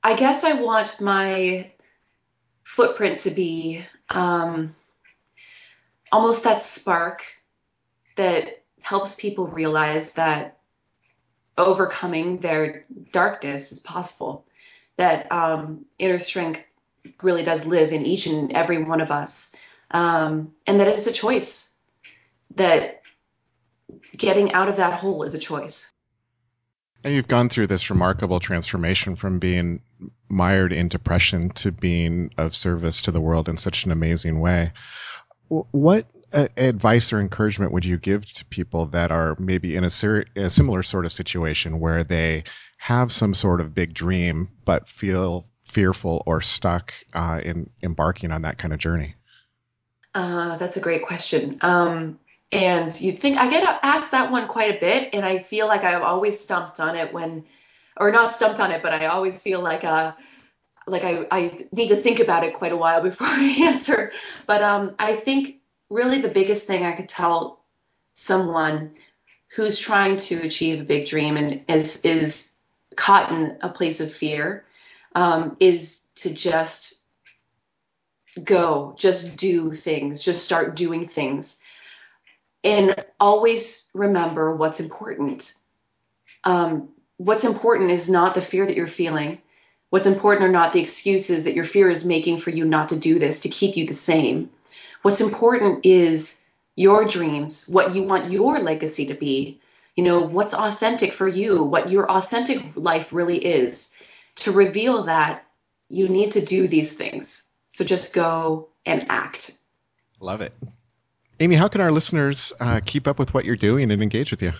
I 0.03 0.15
guess 0.15 0.45
I 0.45 0.53
want 0.53 1.01
my 1.01 1.69
footprint 2.63 3.19
to 3.19 3.31
be 3.31 3.85
um, 4.09 4.73
almost 6.13 6.45
that 6.45 6.61
spark 6.61 7.23
that 8.15 8.60
helps 8.81 9.15
people 9.15 9.47
realize 9.47 10.13
that 10.13 10.57
overcoming 11.57 12.39
their 12.39 12.85
darkness 13.11 13.71
is 13.71 13.79
possible, 13.79 14.45
that 14.97 15.31
um, 15.31 15.85
inner 15.99 16.19
strength 16.19 16.77
really 17.21 17.43
does 17.43 17.65
live 17.65 17.91
in 17.91 18.05
each 18.05 18.27
and 18.27 18.51
every 18.51 18.83
one 18.83 19.01
of 19.01 19.11
us, 19.11 19.55
um, 19.91 20.53
and 20.67 20.79
that 20.79 20.87
it's 20.87 21.07
a 21.07 21.11
choice, 21.11 21.75
that 22.55 23.01
getting 24.15 24.53
out 24.53 24.69
of 24.69 24.77
that 24.77 24.93
hole 24.93 25.23
is 25.23 25.33
a 25.33 25.39
choice. 25.39 25.93
And 27.03 27.13
you've 27.13 27.27
gone 27.27 27.49
through 27.49 27.67
this 27.67 27.89
remarkable 27.89 28.39
transformation 28.39 29.15
from 29.15 29.39
being 29.39 29.81
mired 30.29 30.71
in 30.71 30.87
depression 30.87 31.49
to 31.49 31.71
being 31.71 32.31
of 32.37 32.55
service 32.55 33.03
to 33.03 33.11
the 33.11 33.21
world 33.21 33.49
in 33.49 33.57
such 33.57 33.85
an 33.85 33.91
amazing 33.91 34.39
way. 34.39 34.71
What 35.49 36.05
advice 36.33 37.13
or 37.13 37.19
encouragement 37.19 37.71
would 37.71 37.85
you 37.85 37.97
give 37.97 38.25
to 38.25 38.45
people 38.45 38.87
that 38.87 39.11
are 39.11 39.35
maybe 39.39 39.75
in 39.75 39.83
a, 39.83 39.89
ser- 39.89 40.25
a, 40.35 40.49
similar 40.49 40.83
sort 40.83 41.05
of 41.05 41.11
situation 41.11 41.79
where 41.79 42.03
they 42.03 42.43
have 42.77 43.11
some 43.11 43.33
sort 43.33 43.61
of 43.61 43.73
big 43.73 43.93
dream 43.93 44.49
but 44.65 44.87
feel 44.87 45.45
fearful 45.65 46.23
or 46.25 46.41
stuck 46.41 46.93
uh, 47.13 47.39
in 47.43 47.69
embarking 47.83 48.31
on 48.31 48.43
that 48.43 48.57
kind 48.57 48.73
of 48.73 48.79
journey? 48.79 49.15
Uh, 50.13 50.57
that's 50.57 50.77
a 50.77 50.81
great 50.81 51.03
question. 51.03 51.57
Um, 51.61 52.19
and 52.51 52.99
you'd 52.99 53.19
think 53.19 53.37
I 53.37 53.49
get 53.49 53.79
asked 53.81 54.11
that 54.11 54.31
one 54.31 54.47
quite 54.47 54.75
a 54.75 54.79
bit, 54.79 55.09
and 55.13 55.25
I 55.25 55.37
feel 55.37 55.67
like 55.67 55.83
I've 55.83 56.01
always 56.01 56.39
stumped 56.39 56.81
on 56.81 56.95
it 56.95 57.13
when, 57.13 57.45
or 57.95 58.11
not 58.11 58.33
stumped 58.33 58.59
on 58.59 58.71
it, 58.71 58.83
but 58.83 58.93
I 58.93 59.05
always 59.05 59.41
feel 59.41 59.61
like 59.61 59.85
uh, 59.85 60.11
like 60.85 61.03
I, 61.03 61.25
I 61.31 61.57
need 61.71 61.89
to 61.89 61.95
think 61.95 62.19
about 62.19 62.43
it 62.43 62.55
quite 62.55 62.73
a 62.73 62.77
while 62.77 63.01
before 63.03 63.27
I 63.27 63.67
answer. 63.67 64.11
But 64.47 64.63
um, 64.63 64.95
I 64.99 65.15
think 65.15 65.60
really 65.91 66.21
the 66.21 66.29
biggest 66.29 66.65
thing 66.65 66.83
I 66.83 66.93
could 66.93 67.09
tell 67.09 67.63
someone 68.13 68.95
who's 69.55 69.77
trying 69.77 70.17
to 70.17 70.41
achieve 70.41 70.81
a 70.81 70.85
big 70.85 71.07
dream 71.07 71.37
and 71.37 71.63
is 71.67 72.03
is 72.03 72.57
caught 72.95 73.31
in 73.31 73.57
a 73.61 73.69
place 73.69 74.01
of 74.01 74.11
fear 74.11 74.65
um, 75.13 75.57
is 75.59 76.07
to 76.15 76.33
just 76.33 76.99
go, 78.43 78.95
just 78.97 79.35
do 79.37 79.71
things, 79.71 80.23
just 80.23 80.43
start 80.43 80.75
doing 80.75 81.07
things 81.07 81.61
and 82.63 82.95
always 83.19 83.89
remember 83.93 84.55
what's 84.55 84.79
important. 84.79 85.53
Um, 86.43 86.89
what's 87.17 87.43
important 87.43 87.91
is 87.91 88.09
not 88.09 88.35
the 88.35 88.41
fear 88.41 88.65
that 88.65 88.75
you're 88.75 88.87
feeling. 88.87 89.41
What's 89.89 90.05
important 90.05 90.45
are 90.45 90.51
not 90.51 90.73
the 90.73 90.79
excuses 90.79 91.43
that 91.43 91.55
your 91.55 91.65
fear 91.65 91.89
is 91.89 92.05
making 92.05 92.37
for 92.37 92.51
you 92.51 92.65
not 92.65 92.89
to 92.89 92.99
do 92.99 93.19
this 93.19 93.41
to 93.41 93.49
keep 93.49 93.75
you 93.75 93.85
the 93.85 93.93
same. 93.93 94.49
What's 95.01 95.21
important 95.21 95.85
is 95.85 96.43
your 96.75 97.05
dreams, 97.05 97.67
what 97.67 97.95
you 97.95 98.03
want 98.03 98.29
your 98.29 98.59
legacy 98.59 99.05
to 99.07 99.13
be, 99.13 99.59
you 99.95 100.03
know, 100.03 100.21
what's 100.21 100.53
authentic 100.53 101.11
for 101.11 101.27
you, 101.27 101.63
what 101.63 101.89
your 101.89 102.09
authentic 102.09 102.63
life 102.75 103.11
really 103.11 103.37
is. 103.37 103.93
To 104.35 104.51
reveal 104.51 105.03
that, 105.03 105.45
you 105.89 106.07
need 106.07 106.31
to 106.31 106.45
do 106.45 106.67
these 106.67 106.93
things. 106.93 107.49
So 107.67 107.83
just 107.83 108.13
go 108.13 108.69
and 108.85 109.05
act. 109.09 109.57
Love 110.19 110.41
it. 110.41 110.53
Amy, 111.41 111.55
how 111.55 111.67
can 111.67 111.81
our 111.81 111.91
listeners 111.91 112.53
uh, 112.59 112.79
keep 112.85 113.07
up 113.07 113.17
with 113.17 113.33
what 113.33 113.45
you're 113.45 113.55
doing 113.55 113.91
and 113.91 114.01
engage 114.01 114.29
with 114.29 114.43
you? 114.43 114.53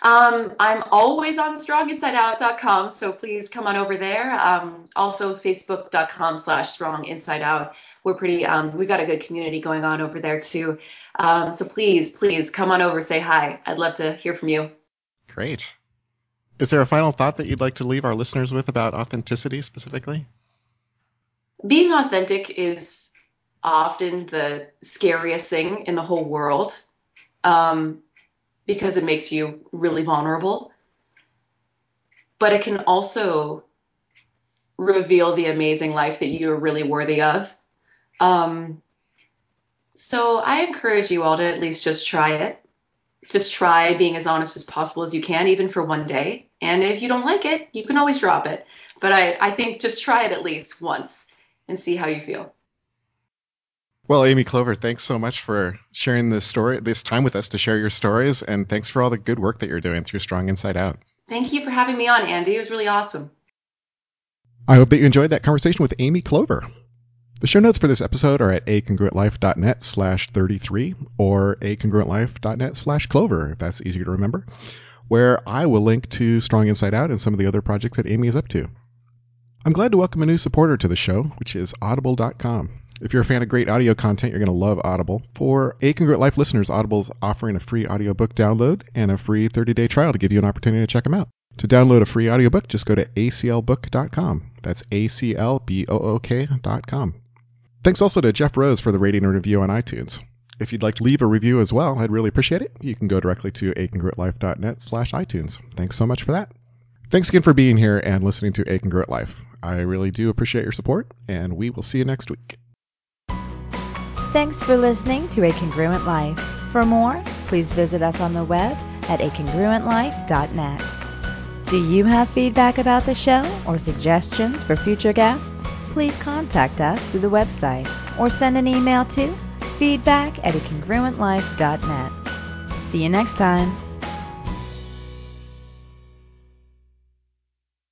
Um, 0.00 0.54
I'm 0.58 0.82
always 0.90 1.38
on 1.38 1.56
stronginsideout.com, 1.56 2.88
so 2.88 3.12
please 3.12 3.50
come 3.50 3.66
on 3.66 3.76
over 3.76 3.98
there. 3.98 4.32
Um, 4.40 4.88
also, 4.96 5.34
facebook.com 5.34 6.38
slash 6.38 6.76
stronginsideout. 6.78 7.74
We're 8.04 8.14
pretty, 8.14 8.46
um, 8.46 8.70
we've 8.72 8.88
got 8.88 9.00
a 9.00 9.06
good 9.06 9.20
community 9.20 9.60
going 9.60 9.84
on 9.84 10.00
over 10.00 10.18
there 10.18 10.40
too. 10.40 10.78
Um, 11.18 11.52
so 11.52 11.66
please, 11.66 12.10
please 12.10 12.50
come 12.50 12.70
on 12.70 12.80
over, 12.80 13.02
say 13.02 13.20
hi. 13.20 13.60
I'd 13.66 13.78
love 13.78 13.94
to 13.96 14.14
hear 14.14 14.34
from 14.34 14.48
you. 14.48 14.70
Great. 15.28 15.70
Is 16.58 16.70
there 16.70 16.80
a 16.80 16.86
final 16.86 17.12
thought 17.12 17.36
that 17.36 17.46
you'd 17.46 17.60
like 17.60 17.74
to 17.74 17.84
leave 17.84 18.06
our 18.06 18.14
listeners 18.14 18.50
with 18.50 18.68
about 18.68 18.94
authenticity 18.94 19.60
specifically? 19.60 20.26
being 21.66 21.92
authentic 21.92 22.50
is 22.50 23.12
often 23.64 24.26
the 24.26 24.68
scariest 24.82 25.48
thing 25.48 25.86
in 25.86 25.94
the 25.94 26.02
whole 26.02 26.24
world 26.24 26.78
um, 27.42 28.02
because 28.66 28.96
it 28.96 29.04
makes 29.04 29.32
you 29.32 29.66
really 29.72 30.02
vulnerable. 30.02 30.70
But 32.38 32.52
it 32.52 32.62
can 32.62 32.78
also 32.78 33.64
reveal 34.76 35.34
the 35.34 35.46
amazing 35.46 35.94
life 35.94 36.18
that 36.18 36.26
you're 36.26 36.58
really 36.58 36.82
worthy 36.82 37.22
of. 37.22 37.54
Um, 38.20 38.82
so 39.96 40.38
I 40.38 40.62
encourage 40.62 41.10
you 41.10 41.22
all 41.22 41.36
to 41.36 41.44
at 41.44 41.60
least 41.60 41.82
just 41.82 42.06
try 42.06 42.34
it. 42.34 42.60
Just 43.30 43.54
try 43.54 43.94
being 43.94 44.16
as 44.16 44.26
honest 44.26 44.56
as 44.56 44.64
possible 44.64 45.02
as 45.02 45.14
you 45.14 45.22
can, 45.22 45.48
even 45.48 45.68
for 45.68 45.82
one 45.82 46.06
day. 46.06 46.50
And 46.60 46.82
if 46.82 47.00
you 47.00 47.08
don't 47.08 47.24
like 47.24 47.46
it, 47.46 47.68
you 47.72 47.84
can 47.84 47.96
always 47.96 48.18
drop 48.18 48.46
it. 48.46 48.66
But 49.00 49.12
I, 49.12 49.36
I 49.40 49.50
think 49.50 49.80
just 49.80 50.02
try 50.02 50.24
it 50.24 50.32
at 50.32 50.42
least 50.42 50.82
once 50.82 51.26
and 51.66 51.80
see 51.80 51.96
how 51.96 52.08
you 52.08 52.20
feel. 52.20 52.52
Well, 54.06 54.26
Amy 54.26 54.44
Clover, 54.44 54.74
thanks 54.74 55.02
so 55.02 55.18
much 55.18 55.40
for 55.40 55.78
sharing 55.92 56.28
this 56.28 56.44
story, 56.44 56.78
this 56.78 57.02
time 57.02 57.24
with 57.24 57.34
us 57.34 57.48
to 57.50 57.58
share 57.58 57.78
your 57.78 57.88
stories, 57.88 58.42
and 58.42 58.68
thanks 58.68 58.88
for 58.88 59.00
all 59.00 59.08
the 59.08 59.16
good 59.16 59.38
work 59.38 59.60
that 59.60 59.70
you're 59.70 59.80
doing 59.80 60.04
through 60.04 60.20
Strong 60.20 60.50
Inside 60.50 60.76
Out. 60.76 60.98
Thank 61.30 61.54
you 61.54 61.64
for 61.64 61.70
having 61.70 61.96
me 61.96 62.06
on, 62.06 62.26
Andy. 62.26 62.54
It 62.54 62.58
was 62.58 62.70
really 62.70 62.86
awesome. 62.86 63.30
I 64.68 64.74
hope 64.74 64.90
that 64.90 64.98
you 64.98 65.06
enjoyed 65.06 65.30
that 65.30 65.42
conversation 65.42 65.82
with 65.82 65.94
Amy 65.98 66.20
Clover. 66.20 66.66
The 67.40 67.46
show 67.46 67.60
notes 67.60 67.78
for 67.78 67.86
this 67.86 68.02
episode 68.02 68.42
are 68.42 68.52
at 68.52 68.66
acongruentlife.net 68.66 69.82
slash 69.82 70.30
33 70.30 70.94
or 71.16 71.56
acongruentlife.net 71.62 72.76
slash 72.76 73.06
clover, 73.06 73.52
if 73.52 73.58
that's 73.58 73.80
easier 73.82 74.04
to 74.04 74.10
remember, 74.10 74.46
where 75.08 75.40
I 75.48 75.64
will 75.64 75.82
link 75.82 76.10
to 76.10 76.42
Strong 76.42 76.68
Inside 76.68 76.92
Out 76.92 77.10
and 77.10 77.20
some 77.20 77.32
of 77.32 77.40
the 77.40 77.46
other 77.46 77.62
projects 77.62 77.96
that 77.96 78.06
Amy 78.06 78.28
is 78.28 78.36
up 78.36 78.48
to. 78.48 78.68
I'm 79.64 79.72
glad 79.72 79.92
to 79.92 79.98
welcome 79.98 80.22
a 80.22 80.26
new 80.26 80.36
supporter 80.36 80.76
to 80.76 80.88
the 80.88 80.96
show, 80.96 81.22
which 81.38 81.56
is 81.56 81.72
audible.com. 81.80 82.83
If 83.00 83.12
you're 83.12 83.22
a 83.22 83.24
fan 83.24 83.42
of 83.42 83.48
great 83.48 83.68
audio 83.68 83.94
content, 83.94 84.30
you're 84.32 84.44
going 84.44 84.46
to 84.46 84.52
love 84.52 84.80
Audible. 84.84 85.22
For 85.34 85.76
A 85.82 85.92
Congruent 85.92 86.20
Life 86.20 86.38
listeners, 86.38 86.70
Audible's 86.70 87.10
offering 87.20 87.56
a 87.56 87.60
free 87.60 87.86
audiobook 87.86 88.34
download 88.34 88.82
and 88.94 89.10
a 89.10 89.16
free 89.16 89.48
30-day 89.48 89.88
trial 89.88 90.12
to 90.12 90.18
give 90.18 90.32
you 90.32 90.38
an 90.38 90.44
opportunity 90.44 90.82
to 90.82 90.86
check 90.86 91.04
them 91.04 91.14
out. 91.14 91.28
To 91.58 91.68
download 91.68 92.02
a 92.02 92.06
free 92.06 92.30
audiobook, 92.30 92.68
just 92.68 92.86
go 92.86 92.94
to 92.94 93.04
aclbook.com. 93.06 94.50
That's 94.62 94.82
aclbook.com. 94.84 95.64
Thanks 97.82 98.00
also 98.02 98.20
to 98.20 98.32
Jeff 98.32 98.56
Rose 98.56 98.80
for 98.80 98.92
the 98.92 98.98
rating 98.98 99.24
and 99.24 99.34
review 99.34 99.60
on 99.60 99.68
iTunes. 99.68 100.20
If 100.60 100.72
you'd 100.72 100.82
like 100.82 100.94
to 100.96 101.02
leave 101.02 101.20
a 101.20 101.26
review 101.26 101.60
as 101.60 101.72
well, 101.72 101.98
I'd 101.98 102.10
really 102.10 102.28
appreciate 102.28 102.62
it. 102.62 102.72
You 102.80 102.94
can 102.94 103.08
go 103.08 103.20
directly 103.20 103.50
to 103.52 103.72
acongruentlife.net 103.72 104.80
slash 104.82 105.12
iTunes. 105.12 105.58
Thanks 105.74 105.96
so 105.96 106.06
much 106.06 106.22
for 106.22 106.32
that. 106.32 106.52
Thanks 107.10 107.28
again 107.28 107.42
for 107.42 107.52
being 107.52 107.76
here 107.76 107.98
and 107.98 108.24
listening 108.24 108.52
to 108.54 108.72
A 108.72 108.78
Congruent 108.78 109.10
Life. 109.10 109.44
I 109.62 109.80
really 109.80 110.10
do 110.10 110.30
appreciate 110.30 110.62
your 110.62 110.72
support, 110.72 111.12
and 111.28 111.56
we 111.56 111.70
will 111.70 111.82
see 111.82 111.98
you 111.98 112.04
next 112.04 112.30
week. 112.30 112.56
Thanks 114.34 114.60
for 114.60 114.76
listening 114.76 115.28
to 115.28 115.44
A 115.44 115.52
Congruent 115.52 116.06
Life. 116.06 116.40
For 116.72 116.84
more, 116.84 117.22
please 117.46 117.72
visit 117.72 118.02
us 118.02 118.20
on 118.20 118.34
the 118.34 118.42
web 118.42 118.76
at 119.08 119.20
acongruentlife.net. 119.20 120.82
Do 121.68 121.80
you 121.80 122.04
have 122.04 122.28
feedback 122.30 122.78
about 122.78 123.04
the 123.06 123.14
show 123.14 123.48
or 123.64 123.78
suggestions 123.78 124.64
for 124.64 124.74
future 124.74 125.12
guests? 125.12 125.52
Please 125.90 126.16
contact 126.16 126.80
us 126.80 127.00
through 127.06 127.20
the 127.20 127.30
website 127.30 127.88
or 128.18 128.28
send 128.28 128.58
an 128.58 128.66
email 128.66 129.04
to 129.04 129.32
feedback 129.78 130.44
at 130.44 130.54
acongruentlife.net. 130.54 132.12
See 132.88 133.04
you 133.04 133.10
next 133.10 133.38
time. 133.38 133.83